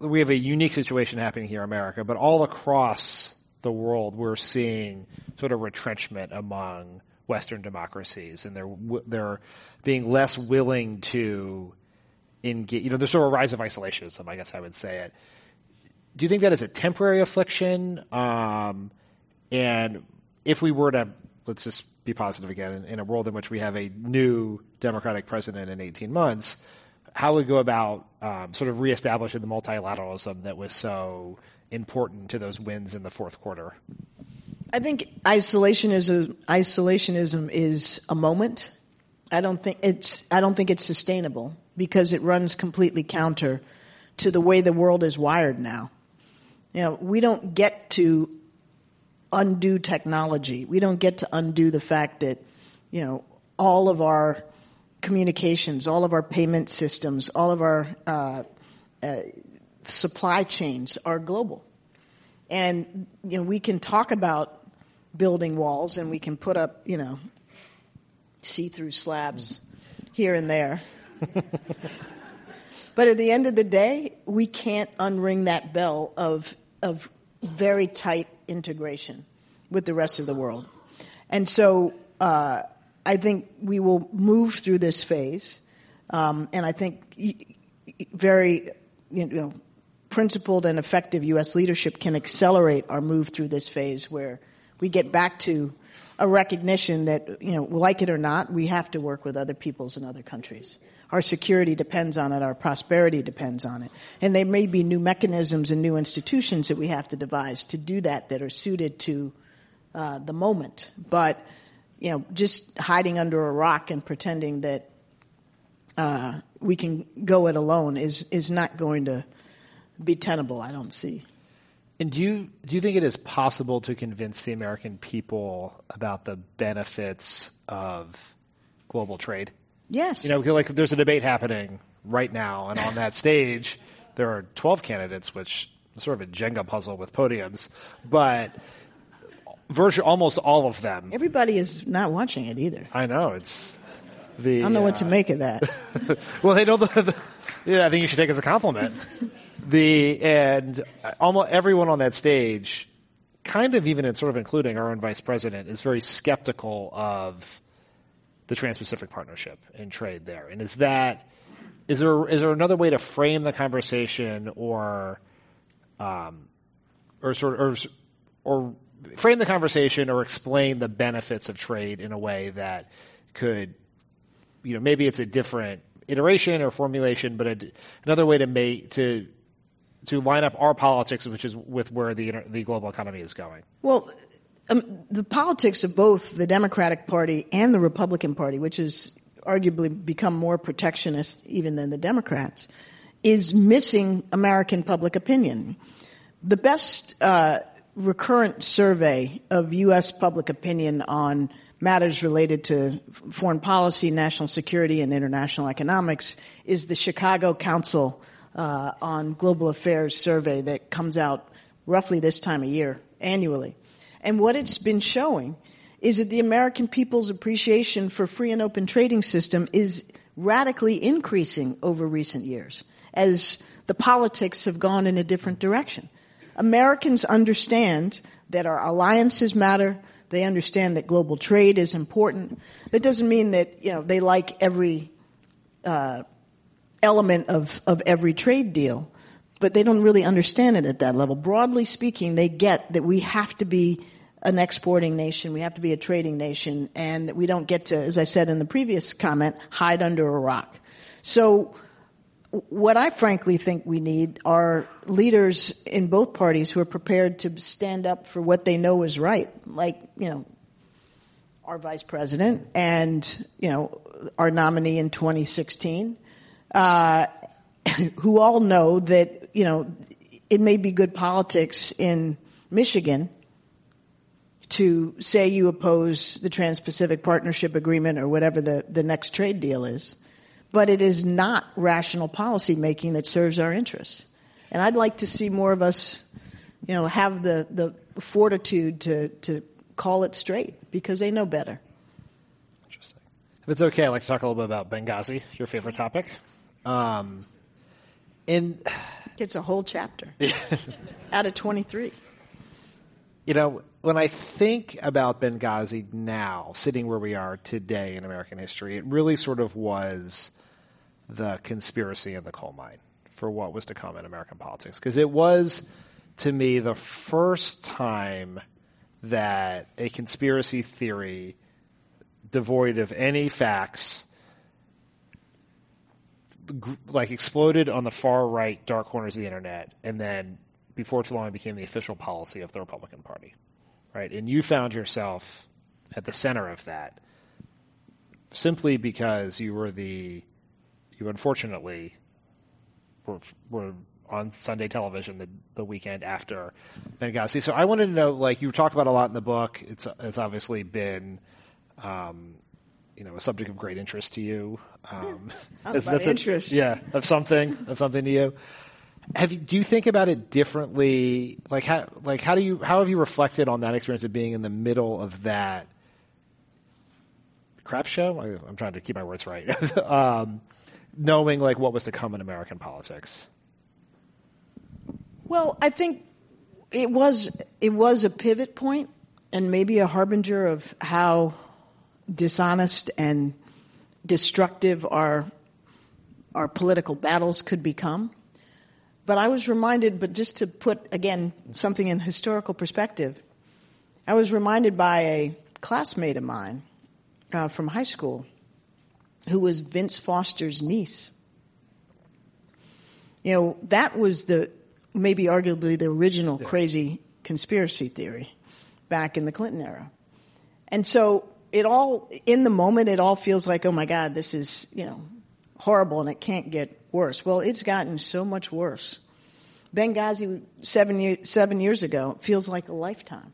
[0.00, 4.34] we have a unique situation happening here in America, but all across the world, we're
[4.34, 5.06] seeing
[5.38, 8.68] sort of retrenchment among Western democracies, and they're
[9.06, 9.40] they're
[9.84, 11.72] being less willing to
[12.42, 12.82] engage.
[12.82, 15.12] You know, there's sort of a rise of isolationism, I guess I would say it.
[16.16, 18.04] Do you think that is a temporary affliction?
[18.10, 18.90] Um,
[19.52, 20.02] and
[20.44, 21.10] if we were to,
[21.46, 24.60] let's just be positive again, in, in, a world in which we have a new
[24.80, 26.56] Democratic president in 18 months,
[27.12, 31.38] how we go about um, sort of reestablishing the multilateralism that was so
[31.70, 33.74] important to those wins in the fourth quarter?
[34.72, 38.70] I think isolationism, isolationism is a moment.
[39.30, 43.60] I don't think it's, I don't think it's sustainable because it runs completely counter
[44.18, 45.90] to the way the world is wired now.
[46.72, 48.30] You know, we don't get to
[49.32, 50.64] undo technology.
[50.64, 52.42] We don't get to undo the fact that,
[52.90, 53.24] you know,
[53.58, 54.44] all of our
[55.00, 58.42] communications, all of our payment systems, all of our uh,
[59.02, 59.16] uh,
[59.84, 61.64] supply chains are global.
[62.48, 64.62] And you know, we can talk about
[65.16, 67.18] building walls and we can put up, you know,
[68.42, 69.60] see-through slabs
[70.12, 70.80] here and there.
[72.94, 77.10] but at the end of the day, we can't unring that bell of of
[77.42, 79.24] very tight integration
[79.70, 80.66] with the rest of the world.
[81.30, 82.62] And so uh,
[83.04, 85.60] I think we will move through this phase,
[86.10, 87.02] um, and I think
[88.12, 88.70] very
[89.10, 89.52] you know
[90.08, 91.54] principled and effective U.S.
[91.54, 94.40] leadership can accelerate our move through this phase where
[94.80, 95.74] we get back to
[96.18, 99.54] a recognition that, you know, like it or not, we have to work with other
[99.54, 100.78] peoples and other countries.
[101.10, 102.42] Our security depends on it.
[102.42, 103.90] Our prosperity depends on it.
[104.20, 107.78] And there may be new mechanisms and new institutions that we have to devise to
[107.78, 109.32] do that that are suited to
[109.94, 110.90] uh, the moment.
[110.98, 111.40] But,
[112.00, 114.90] you know, just hiding under a rock and pretending that
[115.96, 119.24] uh, we can go it alone is is not going to
[120.02, 120.60] be tenable.
[120.60, 121.24] I don't see.
[121.98, 126.24] And do you do you think it is possible to convince the American people about
[126.24, 128.34] the benefits of
[128.88, 129.52] global trade?
[129.88, 130.24] Yes.
[130.24, 133.78] You know, like there's a debate happening right now, and on that stage
[134.16, 137.68] there are 12 candidates, which is sort of a Jenga puzzle with podiums,
[138.04, 138.54] but
[139.68, 141.10] virtually almost all of them.
[141.12, 142.84] Everybody is not watching it either.
[142.92, 143.74] I know it's
[144.38, 144.60] the.
[144.60, 145.70] I don't know uh, what to uh, make of that.
[146.42, 147.14] well, they know the, the.
[147.64, 148.94] Yeah, I think you should take it as a compliment.
[149.68, 150.84] The and
[151.18, 152.88] almost everyone on that stage,
[153.42, 157.60] kind of even in sort of including our own vice president, is very skeptical of
[158.46, 160.48] the Trans-Pacific Partnership and trade there.
[160.48, 161.28] And is that
[161.88, 165.20] is there is there another way to frame the conversation or
[165.98, 166.48] um,
[167.22, 167.86] or sort of
[168.44, 168.74] or, or
[169.16, 172.90] frame the conversation or explain the benefits of trade in a way that
[173.34, 173.74] could
[174.62, 177.72] you know maybe it's a different iteration or formulation but a,
[178.04, 179.26] another way to make to
[180.06, 183.62] to line up our politics, which is with where the the global economy is going?
[183.82, 184.10] Well,
[184.68, 190.04] um, the politics of both the Democratic Party and the Republican Party, which has arguably
[190.04, 192.66] become more protectionist even than the Democrats,
[193.22, 195.76] is missing American public opinion.
[196.42, 197.60] The best uh,
[197.94, 200.12] recurrent survey of U.S.
[200.12, 201.50] public opinion on
[201.80, 203.00] matters related to
[203.32, 208.22] foreign policy, national security, and international economics is the Chicago Council
[208.54, 211.48] uh, on Global Affairs survey that comes out
[211.86, 213.76] roughly this time of year annually.
[214.26, 215.56] And what it's been showing
[216.00, 220.04] is that the American people's appreciation for free and open trading system is
[220.36, 222.82] radically increasing over recent years
[223.14, 226.08] as the politics have gone in a different direction.
[226.56, 229.96] Americans understand that our alliances matter.
[230.30, 232.58] They understand that global trade is important.
[232.90, 235.12] That doesn't mean that, you know, they like every,
[235.84, 236.24] uh,
[237.00, 239.08] element of, of every trade deal,
[239.60, 241.36] but they don't really understand it at that level.
[241.36, 244.04] Broadly speaking, they get that we have to be
[244.46, 247.96] an exporting nation, we have to be a trading nation, and we don't get to,
[247.96, 250.78] as I said in the previous comment, hide under a rock.
[251.22, 251.74] So,
[252.50, 257.60] what I frankly think we need are leaders in both parties who are prepared to
[257.60, 260.46] stand up for what they know is right, like, you know,
[261.64, 264.00] our vice president and, you know,
[264.38, 266.16] our nominee in 2016,
[266.72, 267.26] uh,
[268.20, 269.92] who all know that, you know,
[270.48, 272.38] it may be good politics in
[272.70, 273.28] Michigan
[274.68, 279.84] to say you oppose the Trans-Pacific Partnership Agreement or whatever the, the next trade deal
[279.84, 280.16] is.
[280.72, 284.26] But it is not rational policy making that serves our interests.
[284.70, 286.24] And I'd like to see more of us,
[286.86, 289.62] you know, have the, the fortitude to, to
[289.94, 291.80] call it straight because they know better.
[292.88, 293.20] Interesting.
[293.62, 296.34] If it's okay, I'd like to talk a little bit about Benghazi, your favorite topic.
[296.84, 297.46] Um,
[298.48, 298.80] and
[299.38, 300.28] it's a whole chapter
[301.32, 302.12] out of 23
[303.46, 308.58] you know, when I think about Benghazi now, sitting where we are today in American
[308.58, 310.50] history, it really sort of was
[311.28, 312.98] the conspiracy in the coal mine
[313.30, 314.98] for what was to come in American politics.
[314.98, 315.82] Because it was,
[316.38, 318.60] to me, the first time
[319.22, 321.56] that a conspiracy theory
[322.50, 324.24] devoid of any facts
[327.08, 330.58] like exploded on the far right dark corners of the internet and then
[330.96, 333.54] before too long it became the official policy of the Republican Party,
[334.12, 334.32] right?
[334.32, 335.68] And you found yourself
[336.16, 337.20] at the center of that
[338.50, 340.42] simply because you were the,
[341.18, 342.16] you unfortunately
[343.26, 343.38] were,
[343.70, 343.92] were
[344.28, 346.72] on Sunday television the, the weekend after
[347.20, 347.62] Benghazi.
[347.62, 349.84] So I wanted to know, like you talk about a lot in the book.
[349.86, 351.38] It's it's obviously been,
[352.02, 352.54] um,
[353.16, 354.80] you know, a subject of great interest to you.
[355.10, 355.50] Um,
[355.84, 356.72] that's, that's interest.
[356.72, 358.54] A, yeah, of something, of something to you.
[359.34, 361.58] Have you, do you think about it differently?
[361.68, 364.52] Like how, like how do you, how have you reflected on that experience of being
[364.52, 365.88] in the middle of that
[367.84, 368.38] crap show?
[368.38, 369.98] I, am trying to keep my words right.
[369.98, 370.60] um,
[371.16, 373.46] knowing like what was to come in American politics.
[375.44, 376.24] Well, I think
[376.90, 379.10] it was, it was a pivot point
[379.52, 381.54] and maybe a harbinger of how
[382.32, 383.54] dishonest and
[384.24, 385.46] destructive our,
[386.54, 388.30] our political battles could become.
[389.26, 393.42] But I was reminded, but just to put again something in historical perspective,
[394.26, 396.82] I was reminded by a classmate of mine
[397.52, 398.46] uh, from high school
[399.48, 401.32] who was Vince Foster's niece.
[403.42, 404.70] You know, that was the
[405.12, 406.66] maybe arguably the original yeah.
[406.66, 408.52] crazy conspiracy theory
[409.08, 410.10] back in the Clinton era.
[410.88, 414.54] And so it all, in the moment, it all feels like, oh my God, this
[414.54, 415.20] is, you know,
[415.78, 417.44] horrible and it can't get worse.
[417.44, 419.18] Well, it's gotten so much worse.
[419.94, 423.52] Benghazi seven, year, seven years ago feels like a lifetime.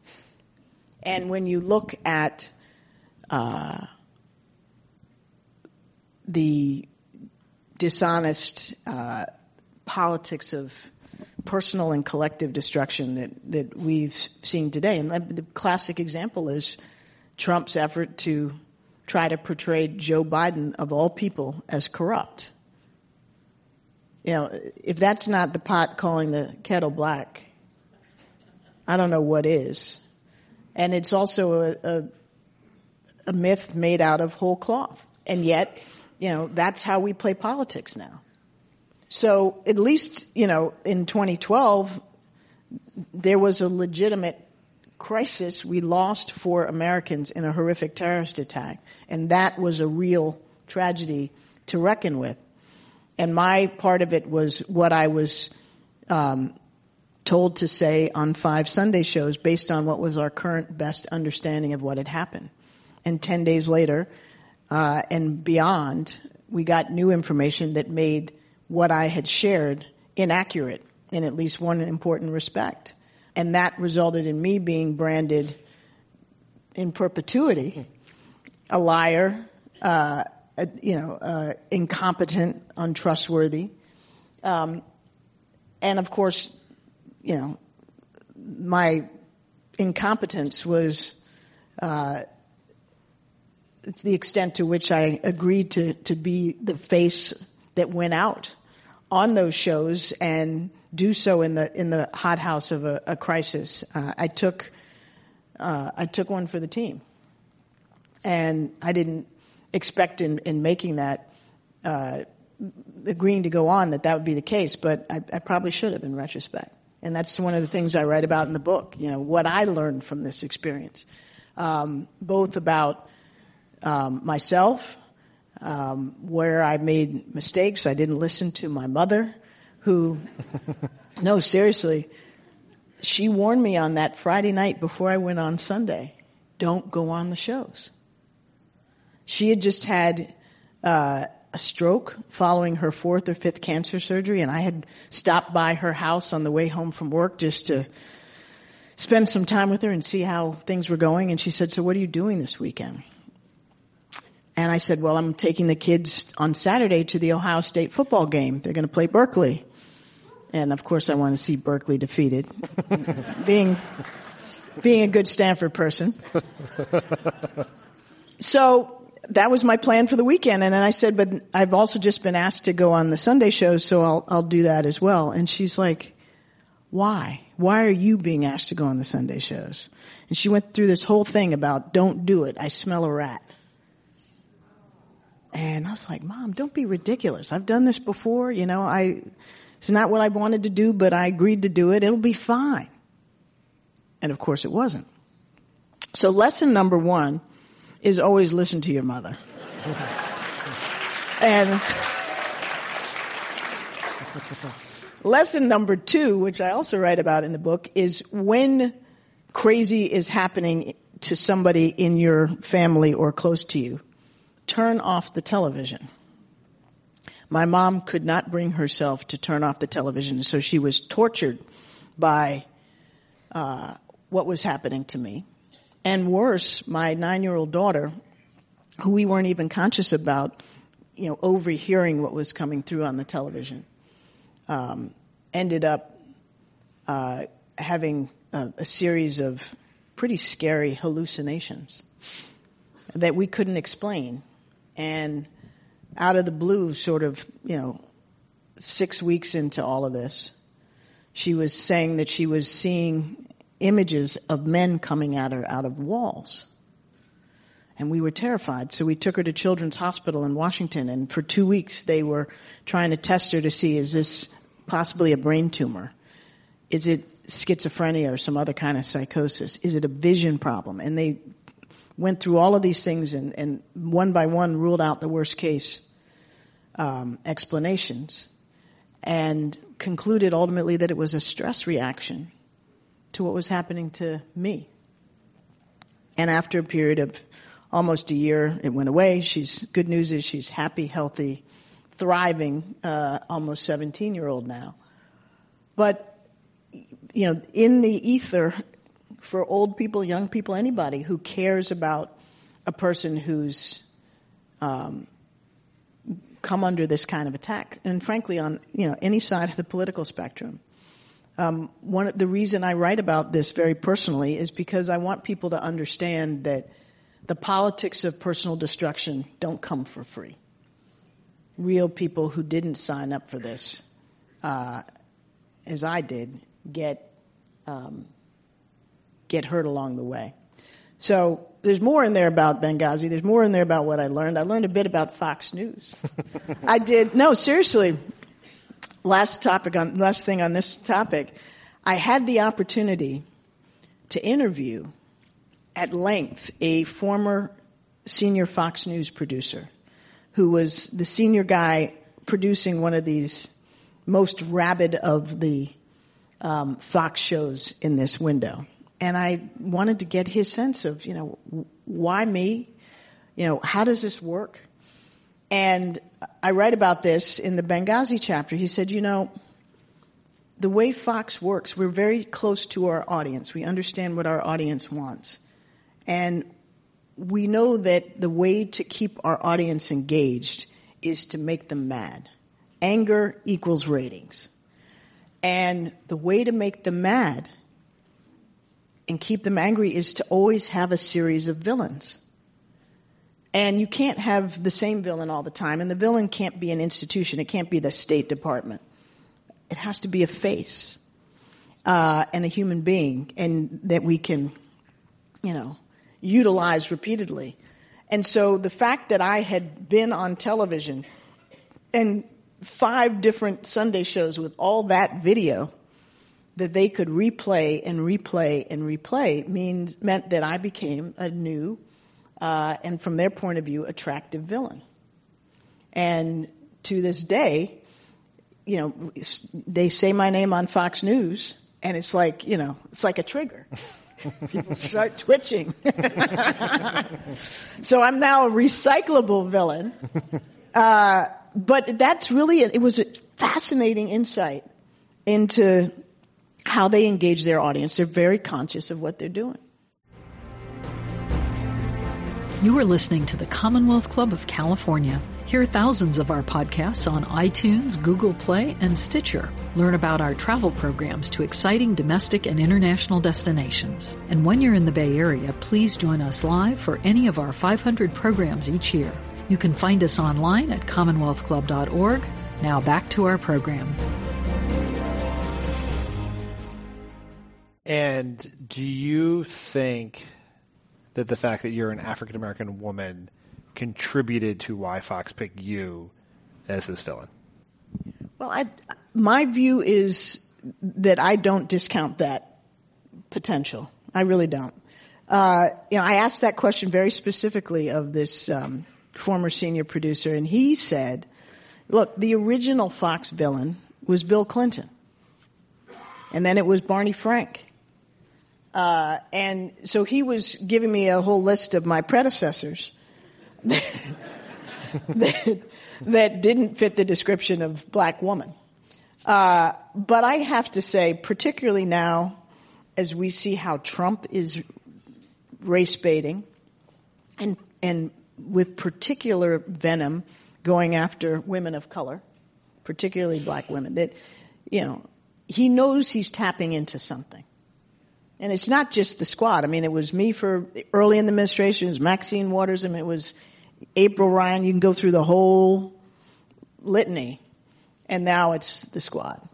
[1.03, 2.51] And when you look at
[3.31, 3.87] uh,
[6.29, 6.89] the
[7.79, 9.25] dishonest uh,
[9.85, 10.73] politics of
[11.45, 16.77] personal and collective destruction that, that we've seen today, and the classic example is
[17.37, 18.53] Trump's effort to
[19.07, 22.51] try to portray Joe Biden, of all people, as corrupt.
[24.25, 27.45] You know, if that's not the pot calling the kettle black,
[28.87, 29.99] I don't know what is.
[30.75, 32.05] And it's also a, a,
[33.27, 35.05] a myth made out of whole cloth.
[35.27, 35.79] And yet,
[36.19, 38.21] you know, that's how we play politics now.
[39.09, 42.01] So at least, you know, in 2012,
[43.12, 44.41] there was a legitimate
[45.03, 48.81] crisis we lost four Americans in a horrific terrorist attack.
[49.09, 51.33] And that was a real tragedy
[51.67, 52.37] to reckon with.
[53.19, 55.51] And my part of it was what I was
[56.09, 56.55] um,
[57.25, 61.73] told to say on five Sunday shows based on what was our current best understanding
[61.73, 62.51] of what had happened.
[63.05, 64.09] And 10 days later,
[64.71, 66.17] uh, and beyond,
[66.49, 68.33] we got new information that made
[68.69, 69.85] what I had shared
[70.15, 72.95] inaccurate in at least one important respect.
[73.35, 75.57] And that resulted in me being branded
[76.75, 77.87] in perpetuity
[78.71, 79.47] a liar,
[79.83, 80.25] uh,
[80.81, 83.71] you know, uh, incompetent, untrustworthy.
[84.42, 84.83] Um,
[85.81, 86.57] and of course,
[87.23, 87.59] you know,
[88.35, 89.09] my
[89.79, 91.14] incompetence was
[91.81, 92.23] uh,
[93.85, 97.35] it's the extent to which I agreed to to be the face
[97.75, 98.55] that went out
[99.11, 103.85] on those shows and do so in the in the hothouse of a, a crisis.
[103.94, 104.70] Uh, I took
[105.59, 107.00] uh, I took one for the team.
[108.24, 109.26] And I didn't
[109.72, 111.33] expect in, in making that,
[111.85, 112.20] uh,
[113.07, 115.92] agreeing to go on that that would be the case, but I, I probably should
[115.92, 116.70] have in retrospect.
[117.02, 119.46] And that's one of the things I write about in the book, you know, what
[119.46, 121.05] I learned from this experience.
[121.57, 123.09] Um, both about
[123.83, 124.96] um, myself,
[125.61, 127.87] um, where I made mistakes.
[127.87, 129.35] I didn't listen to my mother,
[129.83, 130.18] who,
[131.23, 132.09] no, seriously,
[133.03, 136.14] she warned me on that Friday night before I went on Sunday,
[136.59, 137.90] don't go on the shows.
[139.25, 140.33] She had just had
[140.85, 145.75] uh, a stroke following her fourth or fifth cancer surgery, and I had stopped by
[145.75, 147.87] her house on the way home from work just to
[148.97, 151.31] spend some time with her and see how things were going.
[151.31, 153.03] And she said, "So what are you doing this weekend?"
[154.57, 158.27] And I said, "Well, I'm taking the kids on Saturday to the Ohio State football
[158.27, 158.61] game.
[158.61, 159.64] They're going to play Berkeley."
[160.53, 162.47] And of course, I want to see Berkeley defeated.
[163.47, 163.77] being
[164.81, 166.15] being a good Stanford person.
[168.38, 170.65] So that was my plan for the weekend.
[170.65, 173.51] And then I said, but I've also just been asked to go on the Sunday
[173.51, 175.31] shows, so I'll, I'll do that as well.
[175.31, 176.15] And she's like,
[176.91, 177.41] why?
[177.57, 179.88] Why are you being asked to go on the Sunday shows?
[180.29, 182.57] And she went through this whole thing about don't do it.
[182.59, 183.43] I smell a rat.
[185.55, 187.53] And I was like, mom, don't be ridiculous.
[187.53, 188.51] I've done this before.
[188.51, 189.23] You know, I,
[189.83, 192.05] it's not what I wanted to do, but I agreed to do it.
[192.05, 192.87] It'll be fine.
[194.23, 195.09] And of course it wasn't.
[196.14, 197.40] So lesson number one
[198.01, 199.37] is always listen to your mother.
[201.42, 201.83] and
[205.25, 208.95] lesson number two, which I also write about in the book, is when
[209.53, 214.01] crazy is happening to somebody in your family or close to you,
[214.68, 216.07] turn off the television.
[217.53, 221.59] My mom could not bring herself to turn off the television, so she was tortured
[222.17, 222.65] by
[223.55, 223.97] uh,
[224.31, 225.45] what was happening to me.
[226.03, 228.11] And worse, my nine-year-old daughter,
[229.03, 230.62] who we weren't even conscious about,
[231.15, 233.85] you know, overhearing what was coming through on the television,
[234.67, 235.12] um,
[235.53, 236.19] ended up
[237.07, 237.45] uh,
[237.77, 239.75] having a, a series of
[240.17, 242.03] pretty scary hallucinations
[243.15, 244.43] that we couldn't explain.
[244.97, 245.47] And
[246.16, 248.01] out of the blue, sort of, you know,
[248.79, 250.53] six weeks into all of this,
[251.33, 253.46] she was saying that she was seeing
[253.81, 256.66] images of men coming at her out of walls.
[257.98, 258.92] And we were terrified.
[258.92, 262.48] So we took her to Children's Hospital in Washington and for two weeks they were
[262.85, 264.48] trying to test her to see is this
[264.87, 266.12] possibly a brain tumor?
[266.90, 269.77] Is it schizophrenia or some other kind of psychosis?
[269.79, 271.01] Is it a vision problem?
[271.01, 271.38] And they
[272.16, 275.57] went through all of these things and, and one by one ruled out the worst
[275.57, 276.01] case
[276.96, 278.48] um, explanations
[279.22, 282.51] and concluded ultimately that it was a stress reaction
[283.33, 284.88] to what was happening to me.
[286.37, 287.40] And after a period of
[287.92, 289.42] almost a year, it went away.
[289.42, 291.62] She's good news is she's happy, healthy,
[292.12, 294.96] thriving, uh, almost 17 year old now.
[295.96, 296.29] But
[297.33, 298.75] you know, in the ether,
[299.42, 302.38] for old people, young people, anybody who cares about
[302.87, 304.02] a person who's
[304.81, 305.26] um,
[306.62, 309.85] come under this kind of attack, and frankly, on you know any side of the
[309.85, 310.81] political spectrum,
[311.59, 315.70] um, one the reason I write about this very personally is because I want people
[315.70, 316.88] to understand that
[317.46, 320.57] the politics of personal destruction don't come for free.
[321.76, 324.02] Real people who didn't sign up for this,
[324.62, 325.02] uh,
[325.85, 327.35] as I did, get
[327.88, 328.26] um,
[329.53, 330.55] get hurt along the way.
[331.19, 333.29] So there's more in there about Benghazi.
[333.29, 334.59] There's more in there about what I learned.
[334.59, 336.17] I learned a bit about Fox News.
[336.87, 338.19] I did no seriously
[339.23, 341.55] last topic on, last thing on this topic,
[342.05, 343.45] I had the opportunity
[344.31, 345.07] to interview
[345.95, 347.71] at length a former
[348.25, 349.88] senior Fox News producer
[350.53, 352.15] who was the senior guy
[352.47, 353.71] producing one of these
[354.27, 355.88] most rabid of the
[356.61, 358.87] um, Fox shows in this window.
[359.23, 362.89] And I wanted to get his sense of, you know, why me?
[363.55, 364.81] You know, how does this work?
[365.71, 366.19] And
[366.61, 368.75] I write about this in the Benghazi chapter.
[368.75, 369.49] He said, you know,
[370.81, 373.73] the way Fox works, we're very close to our audience.
[373.75, 375.61] We understand what our audience wants.
[376.27, 376.64] And
[377.37, 380.87] we know that the way to keep our audience engaged
[381.23, 382.49] is to make them mad.
[383.01, 384.68] Anger equals ratings.
[385.62, 387.68] And the way to make them mad
[389.33, 392.39] and keep them angry is to always have a series of villains.
[393.74, 396.03] And you can't have the same villain all the time.
[396.03, 397.59] And the villain can't be an institution.
[397.59, 399.01] It can't be the State Department.
[399.89, 401.18] It has to be a face
[402.05, 404.70] uh, and a human being, and that we can
[405.62, 405.97] you know,
[406.41, 407.76] utilize repeatedly.
[408.28, 411.24] And so the fact that I had been on television
[412.12, 412.45] and
[412.83, 415.93] five different Sunday shows with all that video
[416.77, 421.99] that they could replay and replay and replay means meant that I became a new
[422.61, 425.03] uh, and from their point of view attractive villain.
[426.12, 426.68] And
[427.05, 427.99] to this day,
[428.87, 429.33] you know,
[429.87, 433.43] they say my name on Fox News, and it's like you know, it's like a
[433.43, 433.87] trigger.
[434.68, 435.95] People start twitching.
[438.03, 440.12] so I'm now a recyclable villain.
[440.95, 443.25] Uh, but that's really, it was a
[443.57, 444.85] fascinating insight
[445.47, 446.12] into
[446.85, 448.16] how they engage their audience.
[448.16, 449.78] They're very conscious of what they're doing.
[452.83, 455.41] You are listening to the Commonwealth Club of California.
[455.66, 459.72] Hear thousands of our podcasts on iTunes, Google Play, and Stitcher.
[459.95, 464.37] Learn about our travel programs to exciting domestic and international destinations.
[464.49, 467.72] And when you're in the Bay Area, please join us live for any of our
[467.72, 469.33] 500 programs each year.
[469.68, 472.43] You can find us online at commonwealthclub.org.
[472.83, 474.14] Now back to our program.
[478.05, 480.46] And do you think
[481.34, 483.48] that the fact that you're an African American woman
[483.94, 486.30] contributed to why Fox picked you
[486.88, 487.48] as his villain?
[488.59, 488.86] Well, I,
[489.34, 490.61] my view is
[491.03, 492.78] that I don't discount that
[493.50, 494.11] potential.
[494.34, 494.94] I really don't.
[495.48, 500.55] Uh, you know, I asked that question very specifically of this um, former senior producer,
[500.55, 501.46] and he said,
[502.09, 503.96] "Look, the original Fox villain
[504.26, 505.09] was Bill Clinton,
[506.53, 507.91] and then it was Barney Frank."
[508.95, 513.12] Uh, and so he was giving me a whole list of my predecessors
[513.84, 515.82] that,
[516.20, 518.74] that, didn't fit the description of black woman.
[519.47, 522.59] Uh, but I have to say, particularly now,
[523.16, 524.82] as we see how Trump is
[525.80, 526.64] race baiting,
[527.59, 530.45] and and with particular venom
[530.82, 532.40] going after women of color,
[533.05, 534.32] particularly black women, that
[534.90, 535.24] you know
[535.66, 537.64] he knows he's tapping into something.
[538.63, 539.83] And it's not just the squad.
[539.83, 542.07] I mean, it was me for early in the administration.
[542.07, 543.05] It was Maxine Waters.
[543.05, 543.55] I mean, it was
[544.15, 544.85] April Ryan.
[544.85, 546.15] You can go through the whole
[547.01, 547.61] litany.
[548.27, 549.69] And now it's the squad.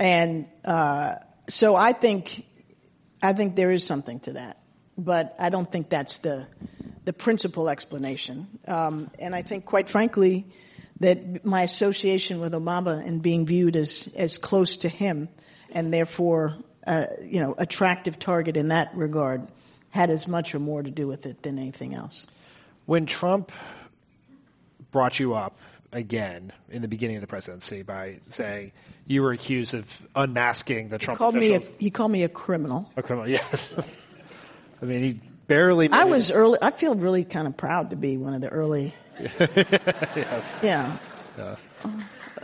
[0.00, 1.14] And uh,
[1.48, 2.44] so I think,
[3.22, 4.58] I think there is something to that.
[4.98, 6.48] But I don't think that's the,
[7.04, 8.58] the principal explanation.
[8.66, 10.46] Um, and I think, quite frankly,
[10.98, 15.28] that my association with Obama and being viewed as, as close to him
[15.72, 19.46] and therefore uh, you know, attractive target in that regard
[19.90, 22.26] had as much or more to do with it than anything else.
[22.86, 23.52] When Trump
[24.90, 25.56] brought you up
[25.92, 28.72] again in the beginning of the presidency by saying
[29.06, 31.68] you were accused of unmasking the Trump he called officials.
[31.68, 32.90] Me a, he called me a criminal.
[32.96, 33.74] A criminal, yes.
[34.82, 35.88] I mean, he barely.
[35.90, 36.58] I was early.
[36.60, 38.92] I feel really kind of proud to be one of the early.
[39.20, 40.58] yes.
[40.62, 40.98] Yeah.
[41.38, 41.56] yeah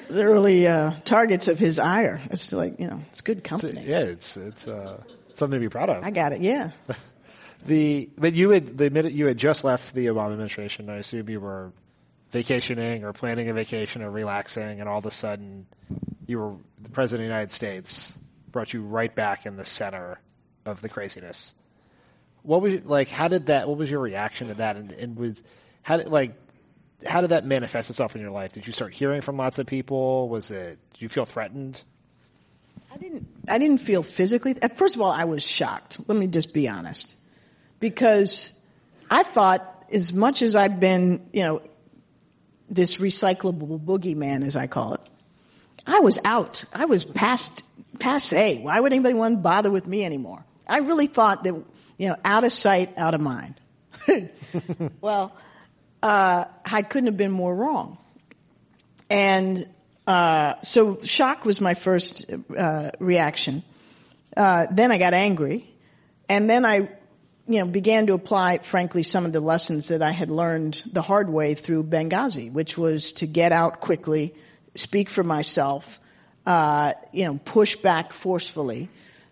[0.09, 2.21] the early uh, targets of his ire.
[2.31, 3.81] It's like you know, it's good company.
[3.81, 5.03] It's, yeah, it's it's uh,
[5.35, 6.05] something to be proud of.
[6.05, 6.41] I got it.
[6.41, 6.71] Yeah.
[7.67, 10.89] the but you had the minute you had just left the Obama administration.
[10.91, 11.73] I assume you were
[12.31, 15.67] vacationing or planning a vacation or relaxing, and all of a sudden,
[16.27, 18.17] you were the president of the United States
[18.51, 20.21] brought you right back in the center
[20.65, 21.55] of the craziness.
[22.43, 23.09] What was like?
[23.09, 23.69] How did that?
[23.69, 24.77] What was your reaction to that?
[24.77, 25.43] And, and was
[25.83, 26.35] how did like
[27.07, 28.53] how did that manifest itself in your life?
[28.53, 30.29] Did you start hearing from lots of people?
[30.29, 30.79] Was it?
[30.93, 31.83] Did you feel threatened?
[32.93, 33.27] I didn't.
[33.49, 34.55] I didn't feel physically.
[34.75, 35.99] First of all, I was shocked.
[36.07, 37.17] Let me just be honest,
[37.79, 38.53] because
[39.11, 41.63] I thought, as much as I've been, you know,
[42.69, 45.01] this recyclable boogeyman, as I call it,
[45.87, 46.65] I was out.
[46.73, 47.65] I was past
[47.99, 48.61] passe.
[48.61, 50.45] Why would anybody want to bother with me anymore?
[50.67, 51.55] I really thought that,
[51.99, 53.55] you know, out of sight, out of mind.
[55.01, 55.37] well
[56.03, 57.99] uh, I couldn't have been more wrong.
[59.11, 59.69] And
[60.07, 62.27] uh, so shock was my first
[62.57, 63.63] uh, reaction.
[64.37, 65.69] Uh, then I got angry,
[66.29, 66.89] and then I,
[67.47, 71.03] you know, began to apply, frankly, some of the lessons that I had learned the
[71.03, 74.35] hard way through Benghazi, which was to get out quickly,
[74.75, 76.01] speak for myself,
[76.47, 78.89] uh, you know, push back forcefully,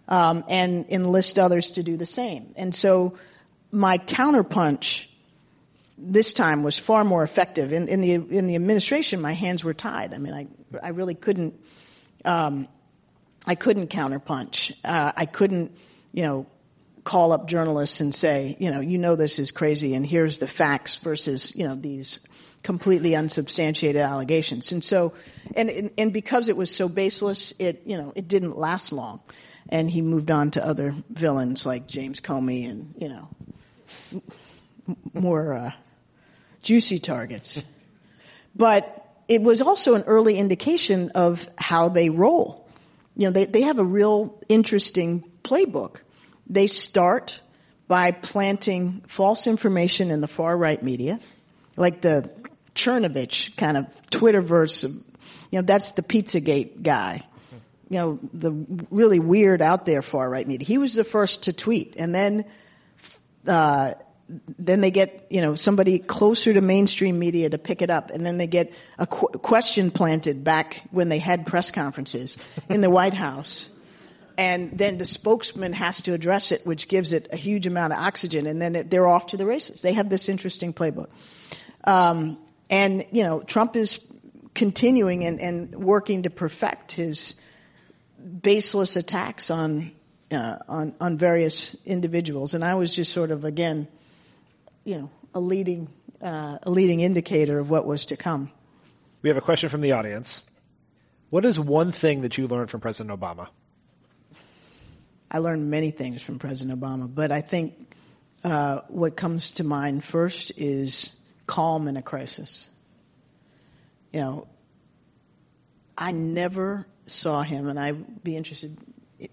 [0.08, 2.52] um, and enlist others to do the same.
[2.56, 3.14] And so
[3.70, 5.07] my counterpunch
[5.98, 7.72] this time was far more effective.
[7.72, 10.14] In, in, the in the administration, my hands were tied.
[10.14, 10.46] I mean, I
[10.82, 11.60] I really couldn't
[12.24, 12.68] um,
[13.46, 14.72] I couldn't counterpunch.
[14.84, 15.76] Uh, I couldn't,
[16.12, 16.46] you know,
[17.04, 20.46] call up journalists and say, you know, you know this is crazy, and here's the
[20.46, 22.20] facts versus you know these
[22.62, 24.72] completely unsubstantiated allegations.
[24.72, 25.14] And so,
[25.56, 29.20] and, and because it was so baseless, it, you know, it didn't last long.
[29.68, 33.28] And he moved on to other villains like James Comey and, you know,
[35.14, 35.72] more, uh,
[36.62, 37.62] juicy targets.
[38.54, 42.66] But it was also an early indication of how they roll.
[43.16, 46.00] You know, they, they have a real interesting playbook.
[46.48, 47.40] They start
[47.86, 51.20] by planting false information in the far right media,
[51.76, 52.30] like the
[52.74, 54.84] Cernovich kind of Twitterverse.
[54.84, 57.24] You know, that's the Pizzagate guy.
[57.90, 58.52] You know, the
[58.90, 60.66] really weird out there far right media.
[60.66, 62.44] He was the first to tweet, and then
[63.46, 63.94] uh,
[64.28, 68.24] then they get, you know, somebody closer to mainstream media to pick it up, and
[68.24, 72.36] then they get a qu- question planted back when they had press conferences
[72.68, 73.68] in the White House.
[74.36, 77.98] And then the spokesman has to address it, which gives it a huge amount of
[77.98, 79.80] oxygen, and then it, they're off to the races.
[79.80, 81.08] They have this interesting playbook.
[81.84, 82.38] Um,
[82.70, 83.98] and, you know, Trump is
[84.54, 87.34] continuing and, and working to perfect his
[88.42, 89.92] baseless attacks on,
[90.30, 92.54] uh, on, on various individuals.
[92.54, 93.88] And I was just sort of, again,
[94.88, 95.88] you know, a leading,
[96.22, 98.50] uh, a leading indicator of what was to come.
[99.20, 100.42] We have a question from the audience.
[101.28, 103.48] What is one thing that you learned from President Obama?
[105.30, 107.94] I learned many things from President Obama, but I think
[108.42, 111.12] uh, what comes to mind first is
[111.46, 112.66] calm in a crisis.
[114.10, 114.48] You know,
[115.98, 118.78] I never saw him, and I'd be interested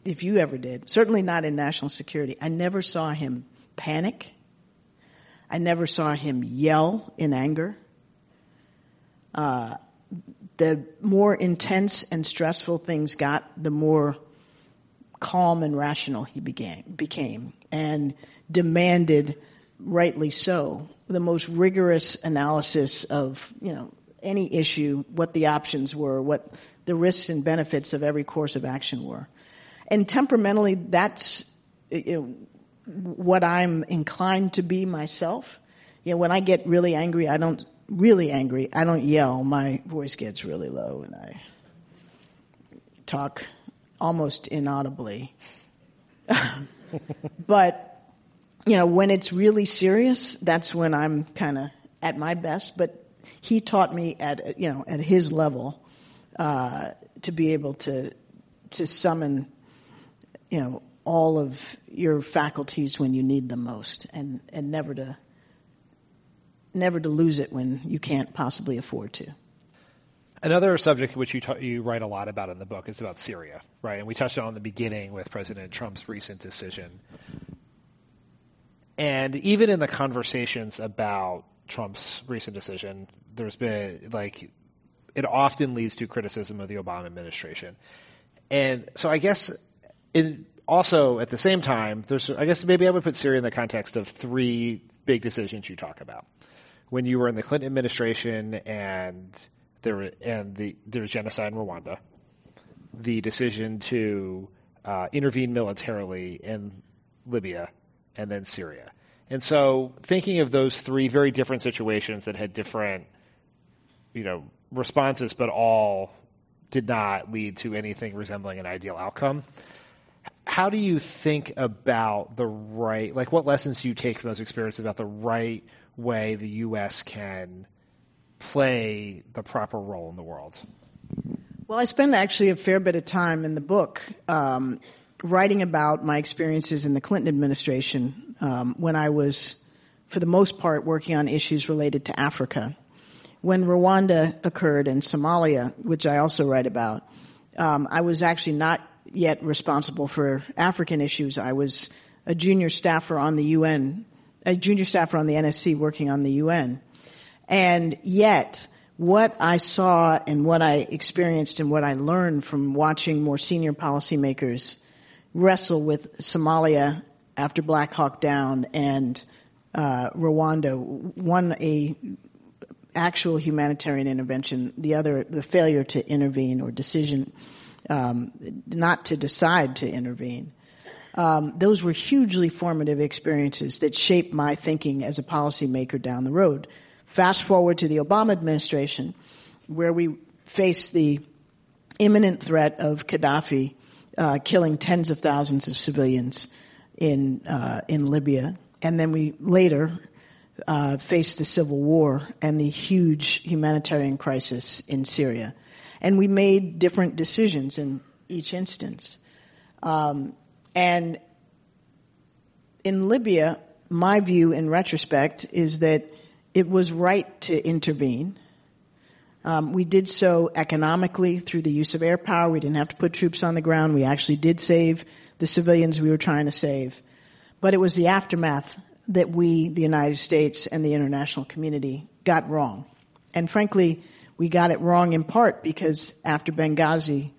[0.04, 2.36] if you ever did, certainly not in national security.
[2.42, 3.46] I never saw him
[3.78, 4.34] panic.
[5.56, 7.78] I never saw him yell in anger.
[9.34, 9.76] Uh,
[10.58, 14.18] the more intense and stressful things got, the more
[15.22, 18.16] calm and rational he began, became and
[18.52, 19.38] demanded,
[19.80, 26.22] rightly so, the most rigorous analysis of, you know, any issue, what the options were,
[26.22, 26.54] what
[26.84, 29.30] the risks and benefits of every course of action were.
[29.88, 31.46] And temperamentally, that's
[31.90, 32.36] you know,
[32.86, 35.60] what I'm inclined to be myself.
[36.04, 38.70] You know, when I get really angry, I don't really angry.
[38.74, 39.44] I don't yell.
[39.44, 41.42] My voice gets really low, and I
[43.06, 43.46] talk
[44.00, 45.34] almost inaudibly.
[47.48, 47.92] but
[48.66, 51.70] you know, when it's really serious, that's when I'm kind of
[52.02, 52.78] at my best.
[52.78, 53.04] But
[53.42, 55.82] he taught me at you know at his level
[56.38, 56.92] uh,
[57.24, 58.12] to be able to
[58.72, 59.48] to summon
[60.50, 65.18] you know all of your faculties when you need them most, and and never to
[66.74, 69.28] never to lose it when you can't possibly afford to.
[70.44, 73.20] Another subject which you ta- you write a lot about in the book is about
[73.20, 74.00] Syria, right?
[74.00, 77.00] And we touched on in the beginning with President Trump's recent decision.
[78.98, 84.52] And even in the conversations about Trump's recent decision, there's been like
[85.16, 87.76] it often leads to criticism of the Obama administration.
[88.52, 89.56] And so I guess
[90.14, 93.44] it also at the same time, there's I guess maybe I would put Syria in
[93.44, 96.26] the context of three big decisions you talk about.
[96.90, 99.50] When you were in the Clinton administration and
[99.82, 101.98] there and the there's genocide in Rwanda,
[102.94, 104.50] the decision to
[104.84, 106.84] uh, intervene militarily in
[107.26, 107.70] Libya,
[108.16, 108.92] and then Syria.
[109.30, 113.08] And so, thinking of those three very different situations that had different,
[114.14, 116.12] you know, responses, but all
[116.70, 119.44] did not lead to anything resembling an ideal outcome.
[120.56, 124.40] How do you think about the right, like, what lessons do you take from those
[124.40, 125.66] experiences about the right
[125.98, 127.04] way the U.S.
[127.04, 127.68] can
[128.40, 130.58] play the proper role in the world?
[131.68, 134.80] Well, I spend actually a fair bit of time in the book um,
[135.22, 139.58] writing about my experiences in the Clinton administration um, when I was,
[140.08, 142.78] for the most part, working on issues related to Africa.
[143.42, 147.06] When Rwanda occurred and Somalia, which I also write about,
[147.58, 148.80] um, I was actually not
[149.16, 151.38] yet responsible for African issues.
[151.38, 151.90] I was
[152.26, 154.06] a junior staffer on the UN,
[154.46, 156.82] a junior staffer on the NSC working on the UN.
[157.48, 163.22] And yet, what I saw and what I experienced and what I learned from watching
[163.22, 164.78] more senior policymakers
[165.34, 167.04] wrestle with Somalia
[167.38, 169.24] after Black Hawk Down and
[169.74, 171.96] uh, Rwanda, one a
[172.96, 177.34] actual humanitarian intervention, the other the failure to intervene or decision
[177.90, 178.32] um,
[178.68, 180.52] not to decide to intervene.
[181.16, 186.32] Um, those were hugely formative experiences that shaped my thinking as a policymaker down the
[186.32, 186.68] road.
[187.06, 189.14] Fast forward to the Obama administration,
[189.68, 191.22] where we face the
[192.00, 193.76] imminent threat of Gaddafi
[194.18, 196.50] uh, killing tens of thousands of civilians
[196.98, 199.92] in uh, in Libya, and then we later
[200.68, 205.54] uh, faced the civil war and the huge humanitarian crisis in Syria.
[206.06, 208.00] And we made different decisions in
[208.30, 209.18] each instance.
[209.82, 210.36] Um,
[210.76, 211.20] and
[212.84, 216.06] in Libya, my view in retrospect is that
[216.54, 218.38] it was right to intervene.
[219.44, 222.52] Um, we did so economically through the use of air power.
[222.52, 223.96] We didn't have to put troops on the ground.
[223.96, 225.06] We actually did save
[225.40, 227.02] the civilians we were trying to save.
[227.62, 232.48] But it was the aftermath that we, the United States and the international community, got
[232.48, 232.86] wrong.
[233.34, 234.04] And frankly,
[234.38, 237.32] we got it wrong in part because after Benghazi,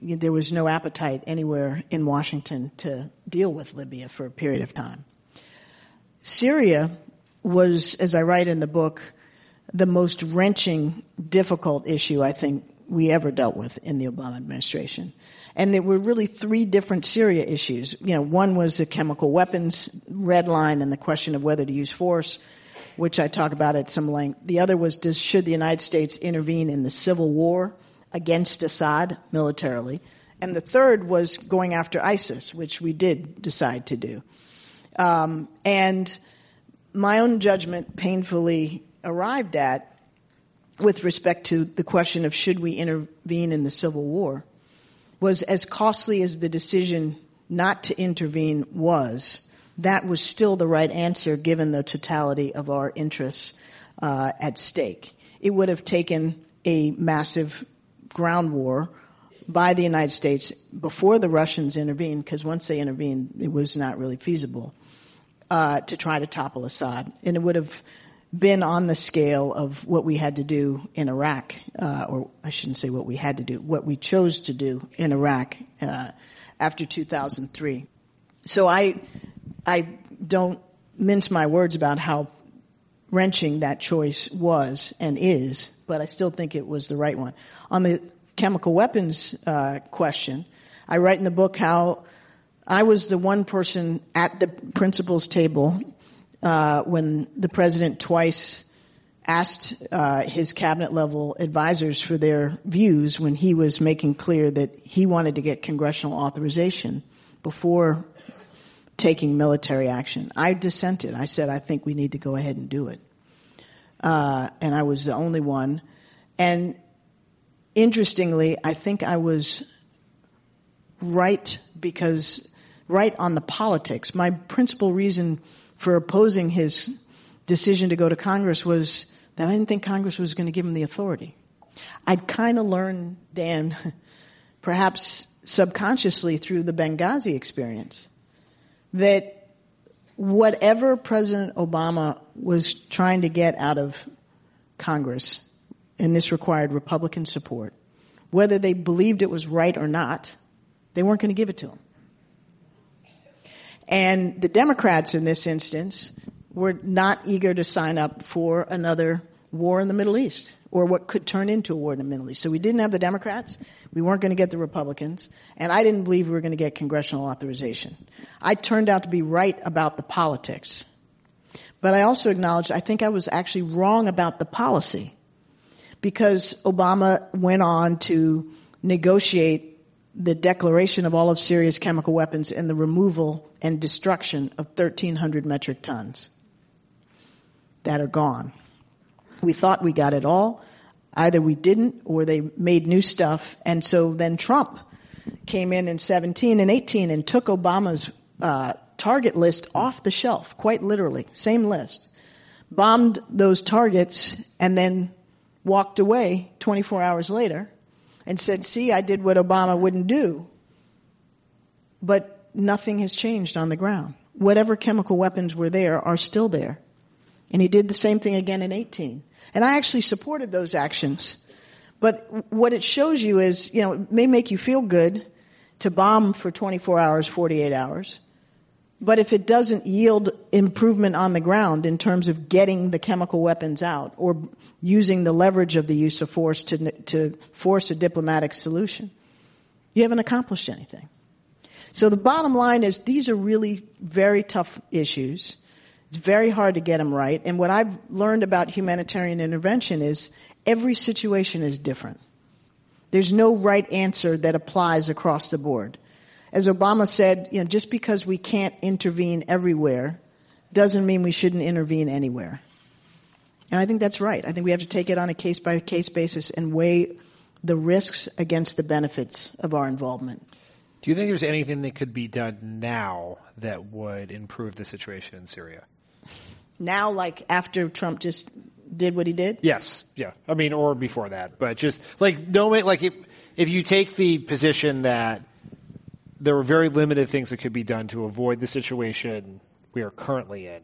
[0.00, 4.74] there was no appetite anywhere in Washington to deal with Libya for a period of
[4.74, 5.04] time.
[6.22, 6.90] Syria
[7.42, 9.12] was, as I write in the book,
[9.74, 15.12] the most wrenching, difficult issue I think we ever dealt with in the Obama administration.
[15.56, 17.96] And there were really three different Syria issues.
[18.00, 21.72] You know, one was the chemical weapons red line and the question of whether to
[21.72, 22.38] use force,
[22.96, 24.40] which I talk about at some length.
[24.44, 27.74] The other was does, should the United States intervene in the civil war
[28.12, 30.00] against Assad militarily?
[30.40, 34.22] And the third was going after ISIS, which we did decide to do.
[34.98, 36.18] Um, and
[36.92, 39.96] my own judgment painfully arrived at
[40.78, 44.44] with respect to the question of should we intervene in the civil war
[45.20, 47.16] was as costly as the decision
[47.48, 49.42] not to intervene was,
[49.78, 53.54] that was still the right answer given the totality of our interests
[54.00, 55.12] uh, at stake.
[55.40, 57.64] It would have taken a massive
[58.08, 58.90] ground war
[59.48, 63.98] by the United States before the Russians intervened, because once they intervened, it was not
[63.98, 64.74] really feasible
[65.50, 67.82] uh, to try to topple Assad, and it would have
[68.36, 72.50] been on the scale of what we had to do in Iraq, uh, or I
[72.50, 76.12] shouldn't say what we had to do, what we chose to do in Iraq uh,
[76.58, 77.86] after 2003.
[78.44, 79.00] So I,
[79.66, 79.88] I
[80.24, 80.60] don't
[80.98, 82.28] mince my words about how
[83.10, 87.34] wrenching that choice was and is, but I still think it was the right one.
[87.70, 88.02] On the
[88.36, 90.46] chemical weapons uh, question,
[90.88, 92.04] I write in the book how
[92.66, 95.80] I was the one person at the principals table
[96.42, 98.64] uh, when the president twice
[99.26, 104.78] asked uh, his cabinet level advisors for their views when he was making clear that
[104.84, 107.02] he wanted to get congressional authorization
[107.42, 108.04] before
[109.02, 110.30] taking military action.
[110.36, 111.12] I dissented.
[111.14, 113.00] I said, I think we need to go ahead and do it.
[114.00, 115.82] Uh, and I was the only one.
[116.38, 116.76] And
[117.74, 119.64] interestingly, I think I was
[121.00, 122.48] right because,
[122.86, 124.14] right on the politics.
[124.14, 125.40] My principal reason
[125.76, 126.88] for opposing his
[127.46, 130.64] decision to go to Congress was that I didn't think Congress was going to give
[130.64, 131.34] him the authority.
[132.06, 133.76] I'd kind of learned, Dan,
[134.62, 138.06] perhaps subconsciously through the Benghazi experience,
[138.94, 139.48] that
[140.16, 144.06] whatever President Obama was trying to get out of
[144.78, 145.40] Congress,
[145.98, 147.72] and this required Republican support,
[148.30, 150.34] whether they believed it was right or not,
[150.94, 151.78] they weren't going to give it to him.
[153.88, 156.12] And the Democrats in this instance
[156.52, 159.22] were not eager to sign up for another
[159.52, 162.30] war in the Middle East or what could turn into a war in the Middle
[162.30, 162.40] East.
[162.40, 163.58] So we didn't have the Democrats.
[163.92, 165.28] We weren't going to get the Republicans.
[165.56, 167.96] And I didn't believe we were going to get congressional authorization.
[168.40, 170.86] I turned out to be right about the politics.
[171.82, 175.14] But I also acknowledged I think I was actually wrong about the policy
[176.00, 179.78] because Obama went on to negotiate
[180.14, 185.46] the declaration of all of Syria's chemical weapons and the removal and destruction of 1,300
[185.46, 186.30] metric tons
[187.84, 188.52] that are gone.
[189.42, 190.64] We thought we got it all.
[191.14, 193.56] Either we didn't or they made new stuff.
[193.66, 194.78] And so then Trump
[195.46, 200.56] came in in 17 and 18 and took Obama's uh, target list off the shelf,
[200.56, 202.08] quite literally, same list.
[202.70, 205.12] Bombed those targets and then
[205.64, 207.70] walked away 24 hours later
[208.26, 210.48] and said, see, I did what Obama wouldn't do.
[212.00, 214.14] But nothing has changed on the ground.
[214.32, 216.80] Whatever chemical weapons were there are still there.
[217.52, 219.22] And he did the same thing again in 18.
[219.54, 221.36] And I actually supported those actions.
[222.00, 225.26] But what it shows you is, you know, it may make you feel good
[225.80, 228.20] to bomb for 24 hours, 48 hours.
[229.00, 233.40] But if it doesn't yield improvement on the ground in terms of getting the chemical
[233.40, 234.48] weapons out or
[234.80, 239.10] using the leverage of the use of force to, to force a diplomatic solution,
[239.92, 241.08] you haven't accomplished anything.
[241.92, 245.56] So the bottom line is these are really very tough issues.
[246.12, 247.40] It's very hard to get them right.
[247.44, 250.30] And what I've learned about humanitarian intervention is
[250.66, 252.20] every situation is different.
[253.10, 255.98] There's no right answer that applies across the board
[256.52, 260.20] as Obama said, you know, just because we can't intervene everywhere
[260.72, 262.60] doesn't mean we shouldn't intervene anywhere.
[263.70, 264.44] And I think that's right.
[264.46, 267.16] I think we have to take it on a case by case basis and weigh
[267.64, 270.46] the risks against the benefits of our involvement.
[271.00, 275.38] Do you think there's anything that could be done now that would improve the situation
[275.38, 275.84] in Syria?
[276.82, 278.50] Now, like after Trump just
[278.94, 279.58] did what he did?
[279.62, 280.32] Yes, yeah.
[280.48, 283.14] I mean, or before that, but just like no, like if
[283.56, 285.42] if you take the position that
[286.40, 289.60] there were very limited things that could be done to avoid the situation
[289.94, 290.82] we are currently in,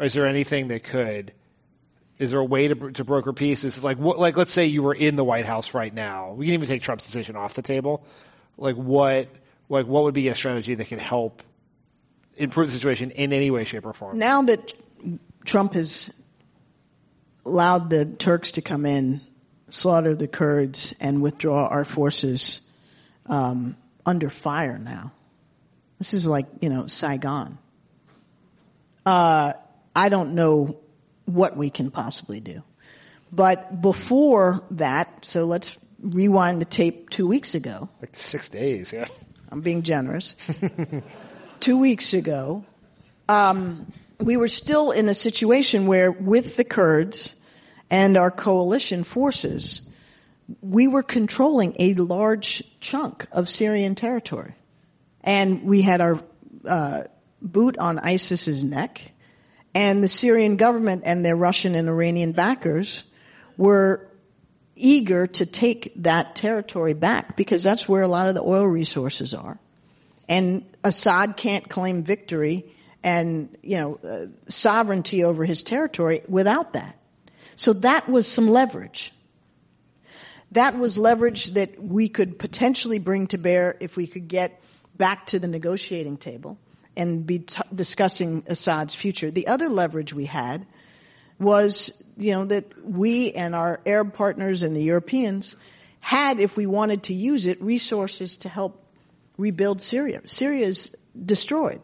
[0.00, 1.32] is there anything that could?
[2.18, 3.64] Is there a way to, to broker peace?
[3.64, 6.32] Is like what, like let's say you were in the White House right now.
[6.32, 8.06] We can even take Trump's decision off the table.
[8.56, 9.28] Like what
[9.68, 11.42] like what would be a strategy that could help
[12.36, 14.18] improve the situation in any way, shape, or form?
[14.18, 14.72] Now that
[15.46, 16.12] Trump has
[17.44, 19.20] allowed the Turks to come in,
[19.68, 22.60] slaughter the Kurds, and withdraw our forces
[23.26, 25.12] um, under fire now.
[25.98, 27.58] This is like, you know, Saigon.
[29.06, 29.54] Uh,
[29.94, 30.78] I don't know
[31.24, 32.62] what we can possibly do.
[33.32, 37.88] But before that, so let's rewind the tape two weeks ago.
[38.00, 39.06] Like six days, yeah.
[39.50, 40.34] I'm being generous.
[41.60, 42.64] two weeks ago,
[43.28, 47.34] um, we were still in a situation where, with the Kurds
[47.90, 49.82] and our coalition forces,
[50.60, 54.54] we were controlling a large chunk of Syrian territory.
[55.22, 56.20] And we had our
[56.66, 57.04] uh,
[57.42, 59.00] boot on ISIS's neck,
[59.74, 63.04] and the Syrian government and their Russian and Iranian backers
[63.56, 64.08] were
[64.76, 69.34] eager to take that territory back because that's where a lot of the oil resources
[69.34, 69.58] are.
[70.28, 72.64] And Assad can't claim victory
[73.02, 76.98] and, you know, uh, sovereignty over his territory without that.
[77.54, 79.12] So that was some leverage.
[80.52, 84.60] That was leverage that we could potentially bring to bear if we could get
[84.96, 86.58] back to the negotiating table
[86.96, 89.30] and be t- discussing Assad's future.
[89.30, 90.66] The other leverage we had
[91.38, 95.56] was, you know, that we and our Arab partners and the Europeans
[96.00, 98.82] had, if we wanted to use it, resources to help
[99.36, 100.22] rebuild Syria.
[100.26, 101.82] Syria is destroyed.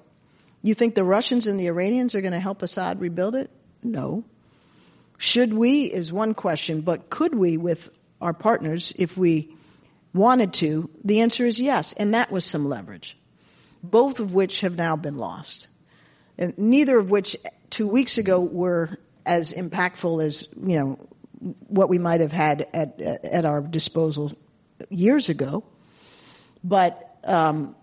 [0.63, 3.51] You think the Russians and the Iranians are going to help Assad rebuild it?
[3.83, 4.25] No.
[5.19, 7.91] Should we is one question, but could we with
[8.21, 9.55] our partners if we
[10.15, 10.89] wanted to?
[11.05, 13.17] The answer is yes, and that was some leverage.
[13.83, 15.67] Both of which have now been lost.
[16.39, 17.37] And neither of which
[17.71, 21.09] two weeks ago were as impactful as, you know,
[21.67, 24.33] what we might have had at, at our disposal
[24.91, 25.65] years ago.
[26.63, 27.75] But um,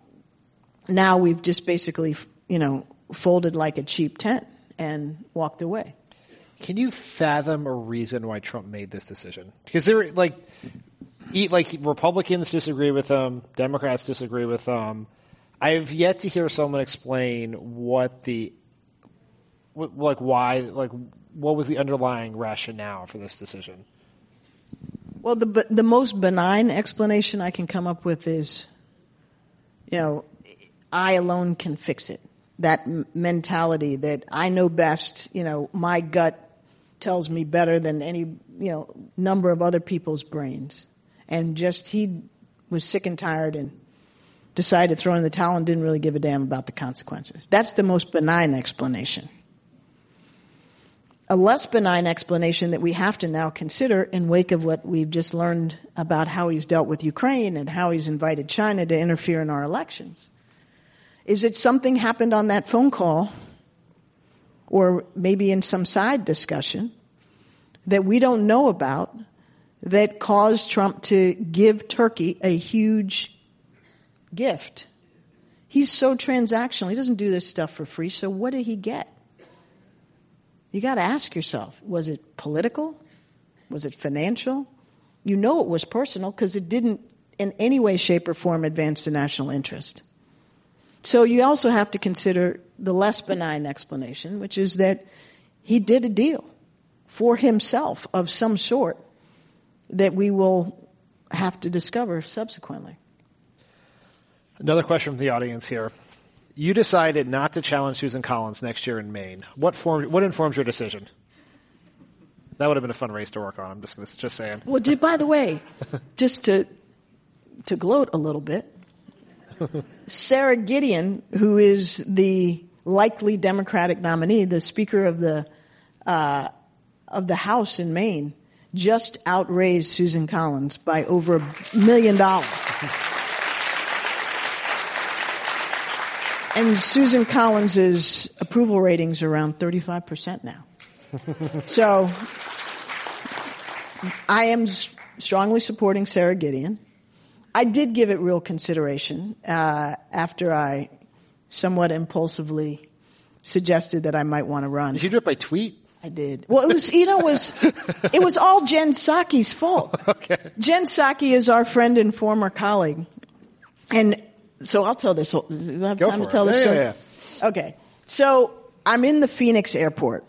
[0.88, 2.16] now we've just basically
[2.50, 4.45] you know, folded like a cheap tent
[4.78, 5.95] and walked away.
[6.62, 9.54] Can you fathom a reason why Trump made this decision?
[9.64, 10.36] Because there, like,
[11.50, 15.08] like Republicans disagree with him, Democrats disagree with him.
[15.62, 18.52] I've yet to hear someone explain what the,
[19.76, 20.91] like, why, like,
[21.34, 23.86] what was the underlying rationale for this decision?
[25.22, 28.68] Well, the the most benign explanation I can come up with is,
[29.91, 30.26] you know,
[30.93, 32.22] I alone can fix it
[32.60, 36.45] that mentality that I know best, you know, my gut
[36.99, 38.39] tells me better than any, you
[38.72, 40.86] know, number of other people's brains.
[41.28, 42.22] And just he
[42.70, 43.80] was sick and tired and
[44.55, 47.47] decided to throw in the towel and didn't really give a damn about the consequences.
[47.49, 49.30] That's the most benign explanation.
[51.30, 55.10] A less benign explanation that we have to now consider in wake of what we've
[55.10, 59.39] just learned about how he's dealt with Ukraine and how he's invited China to interfere
[59.41, 60.28] in our elections
[61.30, 63.32] is that something happened on that phone call
[64.66, 66.92] or maybe in some side discussion
[67.86, 69.16] that we don't know about
[69.84, 73.40] that caused Trump to give Turkey a huge
[74.34, 74.88] gift.
[75.68, 76.90] He's so transactional.
[76.90, 78.10] He doesn't do this stuff for free.
[78.10, 79.08] So what did he get?
[80.72, 83.00] You got to ask yourself, was it political?
[83.70, 84.68] Was it financial?
[85.24, 87.02] You know it was personal because it didn't
[87.38, 90.02] in any way, shape, or form advance the national interest.
[91.04, 95.06] So you also have to consider the less benign explanation, which is that
[95.64, 96.43] he did a deal
[97.08, 98.97] for himself of some sort
[99.91, 100.89] that we will
[101.32, 102.97] have to discover subsequently.
[104.60, 105.91] Another question from the audience here.
[106.56, 109.45] You decided not to challenge Susan Collins next year in Maine.
[109.56, 111.08] What form, what informs your decision?
[112.58, 113.72] That would have been a fun race to work on.
[113.72, 114.64] I'm just just saying.
[114.66, 115.62] Well, did, by the way,
[116.18, 116.68] just to
[117.68, 118.76] to gloat a little bit,
[120.07, 125.45] Sara Gideon, who is the likely Democratic nominee, the Speaker of the
[126.05, 126.49] uh,
[127.07, 128.34] of the House in Maine,
[128.74, 132.47] just outraised Susan Collins by over a million dollars.
[136.55, 140.66] And Susan Collins' approval ratings around 35% now.
[141.66, 142.10] so
[144.28, 144.68] I am
[145.20, 146.80] strongly supporting Sara Gideon.
[147.54, 150.89] I did give it real consideration uh, after I
[151.50, 152.88] somewhat impulsively
[153.41, 154.93] suggested that I might want to run.
[154.93, 155.78] Did you do it by tweet?
[156.04, 156.45] I did.
[156.47, 157.54] Well, it was, you know, it was,
[158.14, 160.00] it was all Jen Psaki's fault.
[160.08, 160.38] Okay.
[160.60, 163.06] Jen Psaki is our friend and former colleague.
[163.91, 164.22] And
[164.62, 166.52] so I'll tell this whole, do I have Go time to tell it.
[166.52, 166.78] this Yeah, story?
[166.78, 167.76] yeah, Okay.
[168.06, 168.54] So
[168.86, 170.26] I'm in the Phoenix airport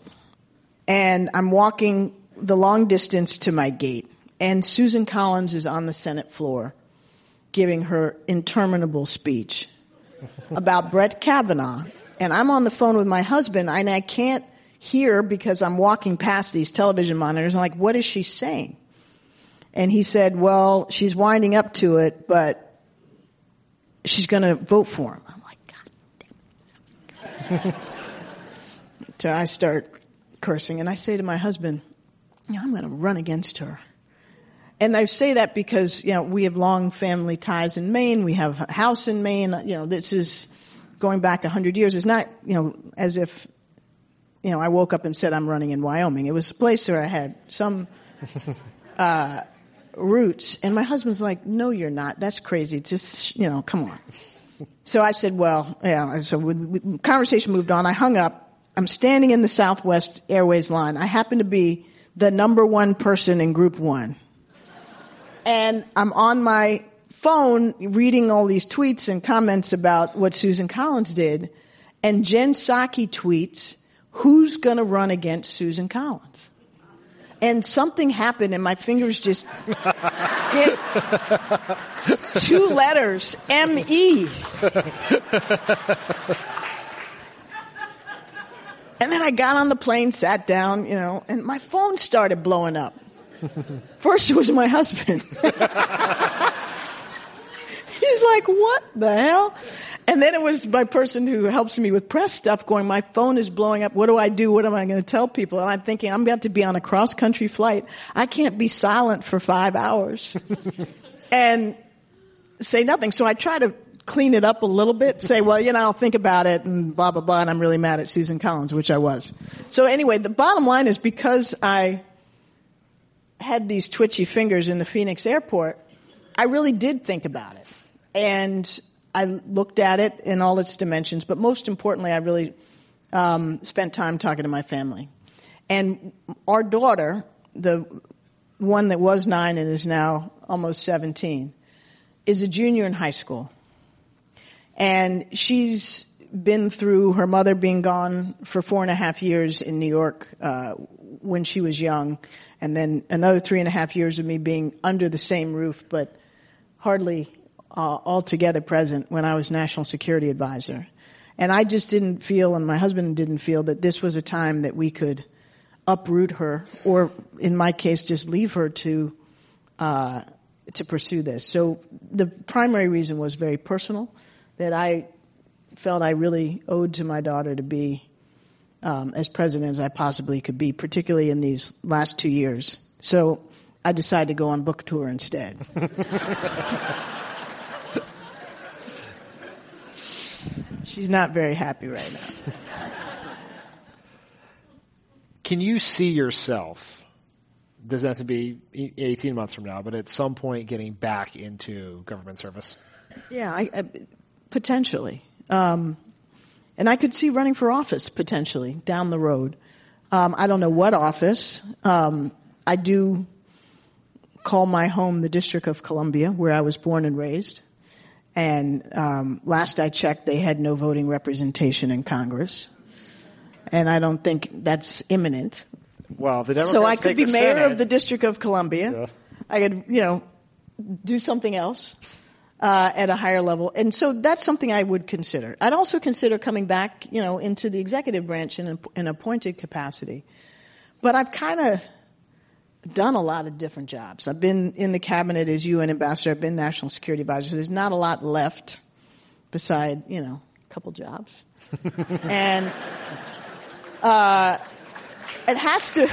[0.87, 5.93] and I'm walking the long distance to my gate and Susan Collins is on the
[5.93, 6.73] Senate floor
[7.51, 9.67] giving her interminable speech
[10.51, 11.83] about Brett Kavanaugh.
[12.19, 14.45] And I'm on the phone with my husband and I can't
[14.79, 17.55] hear because I'm walking past these television monitors.
[17.55, 18.77] I'm like, what is she saying?
[19.73, 22.79] And he said, well, she's winding up to it, but
[24.05, 25.21] she's going to vote for him.
[25.27, 27.75] I'm like, God damn it.
[29.19, 30.01] so I start
[30.41, 31.81] cursing and I say to my husband,
[32.49, 33.79] I'm going to run against her.
[34.81, 38.23] And I say that because, you know, we have long family ties in Maine.
[38.23, 39.55] We have a house in Maine.
[39.65, 40.49] You know, this is
[40.97, 41.93] going back a hundred years.
[41.93, 43.47] It's not, you know, as if,
[44.41, 46.25] you know, I woke up and said I'm running in Wyoming.
[46.25, 47.87] It was a place where I had some,
[48.97, 49.41] uh,
[49.95, 50.57] roots.
[50.63, 52.19] And my husband's like, no, you're not.
[52.19, 52.81] That's crazy.
[52.81, 53.99] Just, you know, come on.
[54.83, 56.21] So I said, well, yeah.
[56.21, 57.85] So we, we, conversation moved on.
[57.85, 58.57] I hung up.
[58.75, 60.97] I'm standing in the Southwest Airways line.
[60.97, 64.15] I happen to be the number one person in group one.
[65.45, 71.13] And I'm on my phone reading all these tweets and comments about what Susan Collins
[71.13, 71.49] did.
[72.03, 73.75] And Jen Psaki tweets,
[74.11, 76.49] who's gonna run against Susan Collins?
[77.41, 79.47] And something happened and my fingers just
[80.51, 80.79] hit
[82.35, 84.27] two letters, M-E.
[88.99, 92.43] And then I got on the plane, sat down, you know, and my phone started
[92.43, 92.93] blowing up.
[93.99, 95.23] First it was my husband.
[98.01, 99.55] He's like, what the hell?
[100.07, 103.37] And then it was my person who helps me with press stuff going, my phone
[103.37, 103.93] is blowing up.
[103.93, 104.51] What do I do?
[104.51, 105.59] What am I going to tell people?
[105.59, 107.85] And I'm thinking, I'm about to be on a cross country flight.
[108.15, 110.35] I can't be silent for five hours
[111.31, 111.75] and
[112.59, 113.11] say nothing.
[113.11, 113.73] So I try to
[114.05, 116.95] clean it up a little bit, say, well, you know, I'll think about it and
[116.95, 117.41] blah, blah, blah.
[117.41, 119.33] And I'm really mad at Susan Collins, which I was.
[119.69, 122.01] So anyway, the bottom line is because I
[123.41, 125.79] had these twitchy fingers in the Phoenix airport,
[126.35, 127.67] I really did think about it.
[128.13, 128.79] And
[129.13, 132.53] I looked at it in all its dimensions, but most importantly, I really
[133.11, 135.09] um, spent time talking to my family.
[135.69, 136.13] And
[136.47, 137.23] our daughter,
[137.55, 137.85] the
[138.57, 141.53] one that was nine and is now almost 17,
[142.25, 143.51] is a junior in high school.
[144.75, 149.79] And she's been through her mother being gone for four and a half years in
[149.79, 152.17] New York uh, when she was young,
[152.61, 155.83] and then another three and a half years of me being under the same roof,
[155.89, 156.15] but
[156.77, 157.27] hardly
[157.75, 160.87] uh, altogether present when I was national security advisor.
[161.37, 164.61] And I just didn't feel, and my husband didn't feel, that this was a time
[164.61, 165.25] that we could
[165.87, 169.15] uproot her, or in my case, just leave her to
[169.79, 170.21] uh,
[170.73, 171.43] to pursue this.
[171.43, 171.79] So
[172.11, 174.13] the primary reason was very personal,
[174.57, 175.07] that I
[175.75, 178.07] felt I really owed to my daughter to be
[178.83, 182.79] um, as president as I possibly could be, particularly in these last two years.
[182.99, 183.43] So
[183.83, 185.57] I decided to go on book tour instead.
[190.83, 192.53] She's not very happy right now.
[195.43, 197.03] Can you see yourself?
[197.85, 202.03] Doesn't have to be 18 months from now, but at some point getting back into
[202.03, 202.77] government service.
[203.29, 203.83] Yeah, I, I,
[204.49, 205.23] potentially.
[205.49, 205.97] Um,
[206.77, 209.55] and I could see running for office potentially down the road.
[210.11, 211.61] Um, I don't know what office.
[211.83, 212.31] Um,
[212.65, 213.25] I do
[214.43, 217.61] call my home the District of Columbia, where I was born and raised.
[218.35, 222.69] And um, last I checked, they had no voting representation in Congress,
[223.71, 225.65] and I don't think that's imminent.
[226.17, 227.71] Well, the Democrats So I could be mayor Senate.
[227.71, 228.91] of the District of Columbia.
[228.91, 229.05] Yeah.
[229.49, 230.23] I could, you know,
[231.03, 231.95] do something else
[232.61, 235.57] uh, at a higher level, and so that's something I would consider.
[235.59, 239.57] I'd also consider coming back, you know, into the executive branch in an in appointed
[239.57, 240.23] capacity.
[241.01, 241.83] But I've kind of
[242.93, 244.27] done a lot of different jobs.
[244.27, 246.31] I've been in the cabinet as UN ambassador.
[246.31, 247.55] I've been national security advisor.
[247.55, 248.79] There's not a lot left
[249.51, 251.43] beside, you know, a couple jobs.
[252.23, 252.71] and
[254.01, 254.57] uh,
[255.47, 256.09] it has to.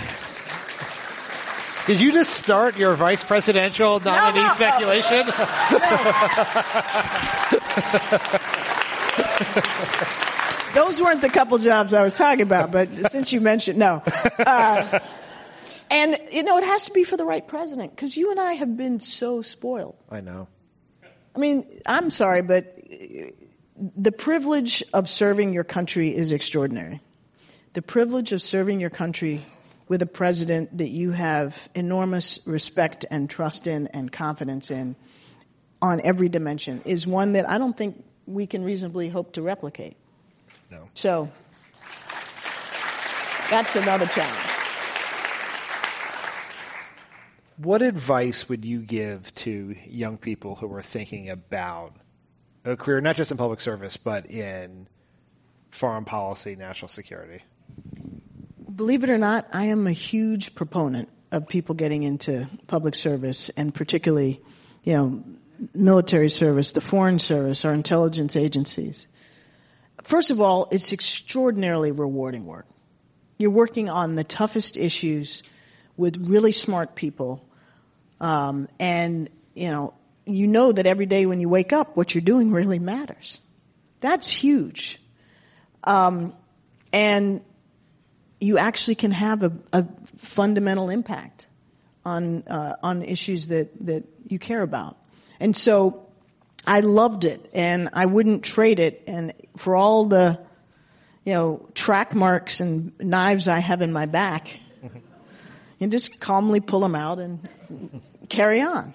[1.89, 4.53] Did you just start your vice presidential nominee no.
[4.53, 5.25] speculation?
[10.75, 14.03] those weren't the couple jobs I was talking about, but since you mentioned, no.
[14.05, 14.99] Uh,
[15.91, 18.53] and, you know, it has to be for the right president, because you and I
[18.53, 19.97] have been so spoiled.
[20.11, 20.47] I know.
[21.35, 22.83] I mean, I'm sorry, but
[23.97, 27.01] the privilege of serving your country is extraordinary.
[27.73, 29.41] The privilege of serving your country
[29.89, 34.97] with a president that you have enormous respect and trust in and confidence in
[35.81, 39.97] on every dimension is one that I don't think we can reasonably hope to replicate.
[40.71, 40.89] No.
[40.95, 41.31] So
[43.51, 44.37] that's another challenge.
[47.57, 51.95] What advice would you give to young people who are thinking about
[52.65, 54.87] a career, not just in public service, but in
[55.71, 57.43] foreign policy, national security?
[58.79, 63.49] Believe it or not, I am a huge proponent of people getting into public service
[63.57, 64.41] and particularly,
[64.85, 65.25] you know,
[65.75, 69.09] military service, the foreign service, our intelligence agencies.
[70.05, 72.67] First of all, it's extraordinarily rewarding work.
[73.37, 75.43] You're working on the toughest issues
[75.97, 77.45] with really smart people.
[78.21, 82.23] Um, and, you know, you know that every day when you wake up, what you're
[82.23, 83.41] doing really matters.
[84.01, 85.01] That's huge.
[85.83, 86.33] Um,
[86.93, 87.43] and
[88.41, 89.87] you actually can have a, a
[90.17, 91.47] fundamental impact
[92.05, 94.97] on uh, on issues that that you care about.
[95.41, 96.07] And so
[96.67, 99.05] I loved it, and I wouldn't trade it.
[99.07, 100.41] And for all the
[101.25, 104.59] you know track marks and knives I have in my back,
[105.79, 107.49] you just calmly pull them out and
[108.29, 108.95] carry on.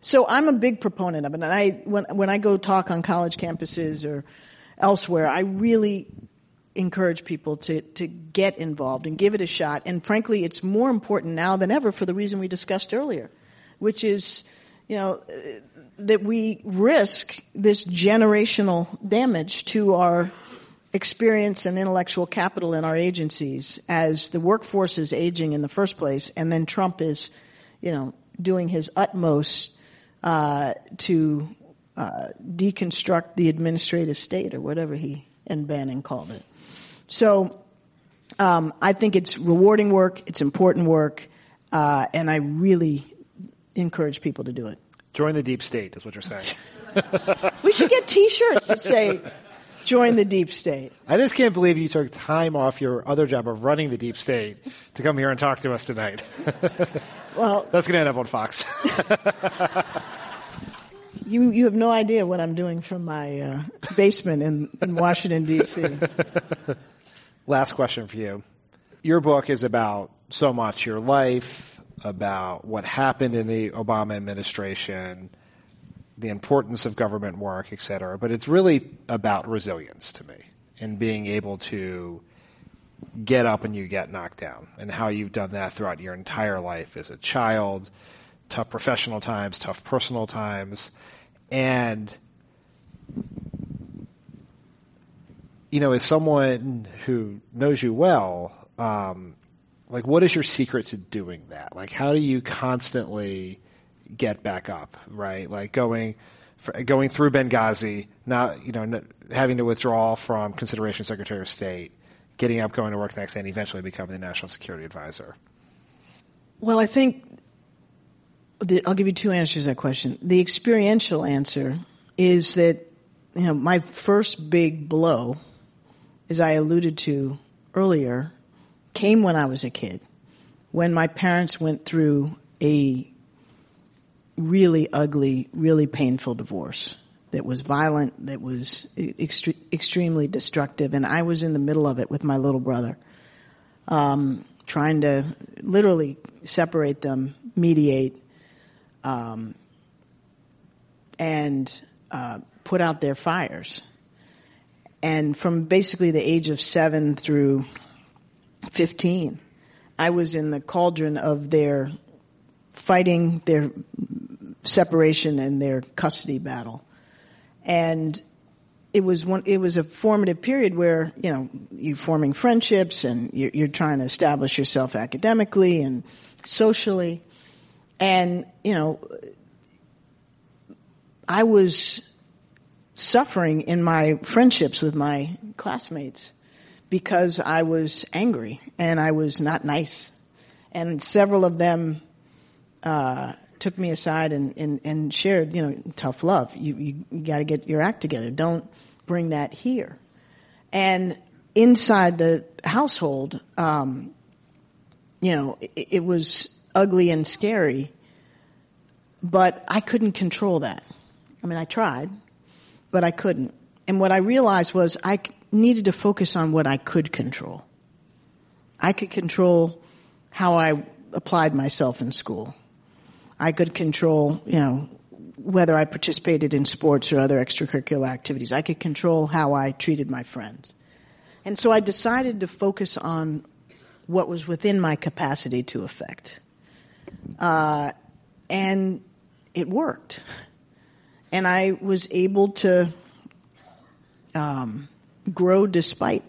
[0.00, 3.02] So I'm a big proponent of it, and I when when I go talk on
[3.02, 4.24] college campuses or
[4.78, 6.08] elsewhere, I really
[6.74, 9.82] encourage people to, to get involved and give it a shot.
[9.86, 13.30] And frankly, it's more important now than ever for the reason we discussed earlier,
[13.78, 14.44] which is,
[14.88, 15.22] you know,
[15.98, 20.32] that we risk this generational damage to our
[20.92, 25.96] experience and intellectual capital in our agencies as the workforce is aging in the first
[25.96, 27.30] place, and then Trump is,
[27.80, 29.72] you know, doing his utmost
[30.22, 31.48] uh, to
[31.96, 36.42] uh, deconstruct the administrative state or whatever he and Bannon called it.
[37.08, 37.64] So
[38.38, 41.28] um, I think it's rewarding work, it's important work,
[41.72, 43.04] uh, and I really
[43.74, 44.78] encourage people to do it.
[45.12, 46.46] Join the deep state is what you're saying.
[47.62, 49.20] we should get T-shirts that say
[49.84, 53.48] "Join the deep state." I just can't believe you took time off your other job
[53.48, 54.56] of running the deep state
[54.94, 56.22] to come here and talk to us tonight.
[57.36, 58.64] well, that's going to end up on Fox.
[61.26, 63.62] you you have no idea what I'm doing from my uh,
[63.96, 65.96] basement in, in Washington D.C.
[67.46, 68.42] Last question for you.
[69.02, 75.28] Your book is about so much your life, about what happened in the Obama administration,
[76.16, 78.16] the importance of government work, et cetera.
[78.16, 80.36] But it's really about resilience to me
[80.80, 82.22] and being able to
[83.22, 86.60] get up and you get knocked down and how you've done that throughout your entire
[86.60, 87.90] life as a child,
[88.48, 90.92] tough professional times, tough personal times.
[91.50, 92.16] And
[95.74, 99.34] you know, as someone who knows you well, um,
[99.88, 101.74] like what is your secret to doing that?
[101.74, 103.58] Like, how do you constantly
[104.16, 104.96] get back up?
[105.08, 106.14] Right, like going
[106.84, 109.02] going through Benghazi, not you know
[109.32, 111.90] having to withdraw from consideration Secretary of State,
[112.36, 115.34] getting up, going to work next day, and eventually becoming the national security advisor.
[116.60, 117.40] Well, I think
[118.60, 120.18] the, I'll give you two answers to that question.
[120.22, 121.78] The experiential answer
[122.16, 122.92] is that
[123.34, 125.36] you know my first big blow
[126.28, 127.38] as I alluded to
[127.74, 128.32] earlier,
[128.92, 130.00] came when I was a kid,
[130.70, 133.10] when my parents went through a
[134.36, 136.96] really ugly, really painful divorce
[137.30, 141.98] that was violent, that was extre- extremely destructive, and I was in the middle of
[141.98, 142.96] it with my little brother,
[143.88, 145.24] um, trying to
[145.60, 148.22] literally separate them, mediate,
[149.02, 149.54] um,
[151.18, 153.82] and uh, put out their fires.
[155.04, 157.66] And from basically the age of seven through
[158.70, 159.38] 15,
[159.98, 161.90] I was in the cauldron of their
[162.72, 163.70] fighting their
[164.62, 166.82] separation and their custody battle.
[167.66, 168.18] And
[168.94, 173.30] it was one, it was a formative period where, you know, you're forming friendships and
[173.34, 176.02] you're, you're trying to establish yourself academically and
[176.46, 177.20] socially.
[178.00, 179.00] And, you know,
[181.28, 182.00] I was
[182.94, 186.32] suffering in my friendships with my classmates
[186.88, 190.10] because I was angry and I was not nice.
[190.72, 192.00] And several of them
[192.82, 196.54] uh, took me aside and, and, and, shared, you know, tough love.
[196.54, 198.30] You, you, you got to get your act together.
[198.30, 198.68] Don't
[199.06, 199.98] bring that here.
[200.72, 201.18] And
[201.54, 204.14] inside the household, um,
[205.20, 207.90] you know, it, it was ugly and scary,
[209.22, 210.82] but I couldn't control that.
[211.42, 212.10] I mean, I tried,
[212.94, 213.52] but I couldn't.
[213.88, 215.18] And what I realized was I
[215.50, 217.66] needed to focus on what I could control.
[218.78, 219.82] I could control
[220.30, 222.54] how I applied myself in school.
[223.40, 224.88] I could control, you know,
[225.36, 228.52] whether I participated in sports or other extracurricular activities.
[228.52, 230.72] I could control how I treated my friends.
[231.44, 233.44] And so I decided to focus on
[234.06, 236.38] what was within my capacity to affect.
[237.40, 237.90] Uh,
[238.48, 239.02] and
[239.52, 240.22] it worked.
[241.34, 242.92] And I was able to
[244.36, 244.88] um,
[245.32, 246.22] grow despite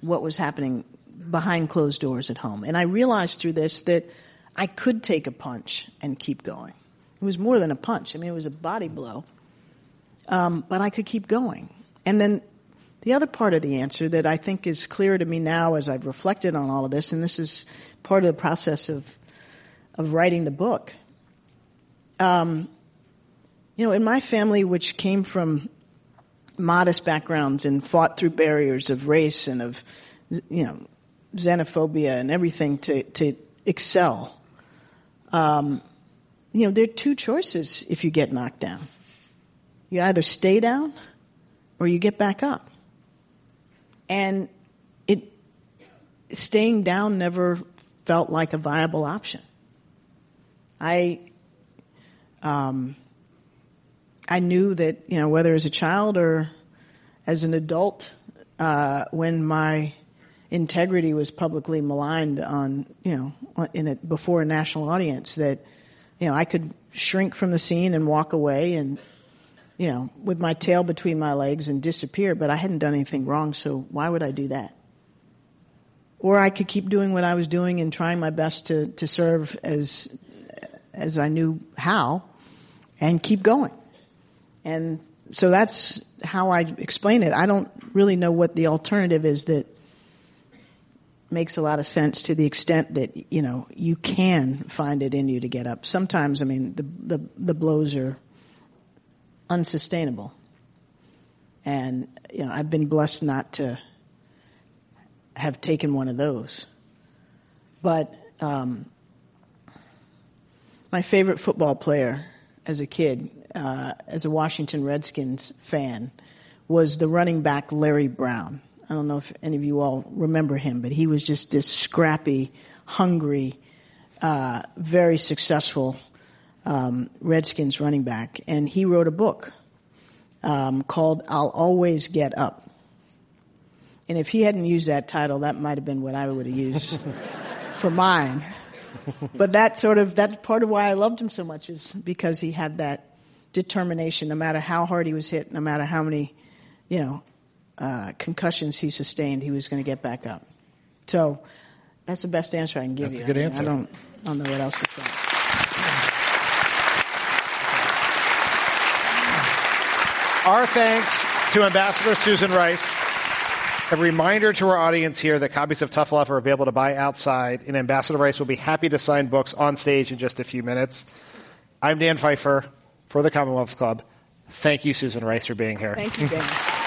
[0.00, 0.84] what was happening
[1.28, 2.62] behind closed doors at home.
[2.62, 4.08] And I realized through this that
[4.54, 6.72] I could take a punch and keep going.
[7.20, 8.14] It was more than a punch.
[8.14, 9.24] I mean, it was a body blow.
[10.28, 11.68] Um, but I could keep going.
[12.06, 12.40] And then
[13.00, 15.88] the other part of the answer that I think is clear to me now as
[15.88, 17.66] I've reflected on all of this, and this is
[18.04, 19.04] part of the process of
[19.96, 20.94] of writing the book.
[22.20, 22.68] Um,
[23.78, 25.70] you know, in my family, which came from
[26.58, 29.84] modest backgrounds and fought through barriers of race and of,
[30.50, 30.84] you know,
[31.36, 34.36] xenophobia and everything to to excel.
[35.30, 35.80] Um,
[36.52, 38.80] you know, there are two choices if you get knocked down.
[39.90, 40.92] You either stay down
[41.78, 42.68] or you get back up.
[44.08, 44.48] And
[45.06, 45.32] it,
[46.32, 47.60] staying down never
[48.06, 49.42] felt like a viable option.
[50.80, 51.20] I,
[52.42, 52.96] um,
[54.28, 56.50] I knew that, you know, whether as a child or
[57.26, 58.14] as an adult,
[58.58, 59.94] uh, when my
[60.50, 65.64] integrity was publicly maligned on, you know, in a, before a national audience, that,
[66.18, 68.98] you know, I could shrink from the scene and walk away and,
[69.78, 73.24] you know, with my tail between my legs and disappear, but I hadn't done anything
[73.24, 74.74] wrong, so why would I do that?
[76.18, 79.06] Or I could keep doing what I was doing and trying my best to, to
[79.06, 80.18] serve as,
[80.92, 82.24] as I knew how
[83.00, 83.70] and keep going.
[84.68, 85.00] And
[85.30, 87.32] so that's how I explain it.
[87.32, 89.66] I don't really know what the alternative is that
[91.30, 95.14] makes a lot of sense to the extent that you know you can find it
[95.14, 95.86] in you to get up.
[95.86, 96.82] Sometimes, I mean, the
[97.16, 98.18] the, the blows are
[99.48, 100.34] unsustainable,
[101.64, 103.78] and you know I've been blessed not to
[105.34, 106.66] have taken one of those.
[107.80, 108.12] But
[108.42, 108.84] um,
[110.92, 112.26] my favorite football player
[112.66, 116.10] as a kid, uh, as a Washington Redskins fan,
[116.68, 120.56] was the running back Larry Brown I don't know if any of you all remember
[120.56, 122.52] him, but he was just this scrappy,
[122.86, 123.58] hungry,
[124.22, 125.96] uh, very successful
[126.64, 129.52] um, Redskins running back, and he wrote a book
[130.42, 132.70] um, called "I'll Always Get Up."
[134.08, 136.56] And if he hadn't used that title, that might have been what I would have
[136.56, 136.98] used
[137.76, 138.42] for mine.
[139.34, 142.40] But that sort of that's part of why I loved him so much is because
[142.40, 143.07] he had that
[143.52, 144.28] determination.
[144.28, 146.34] No matter how hard he was hit, no matter how many,
[146.88, 147.22] you know,
[147.78, 150.46] uh, concussions he sustained, he was going to get back up.
[151.06, 151.40] So
[152.06, 153.26] that's the best answer I can give that's you.
[153.26, 153.62] That's a good I answer.
[153.62, 153.88] I don't,
[154.24, 155.02] I don't know what else to say.
[160.48, 162.82] Our thanks to Ambassador Susan Rice.
[163.90, 166.94] A reminder to our audience here that copies of Tough Love are available to buy
[166.96, 170.44] outside, and Ambassador Rice will be happy to sign books on stage in just a
[170.44, 171.06] few minutes.
[171.80, 172.66] I'm Dan Pfeiffer
[173.08, 174.02] for the Commonwealth Club.
[174.50, 175.94] Thank you, Susan Rice, for being here.
[175.94, 176.77] Thank you, Dan.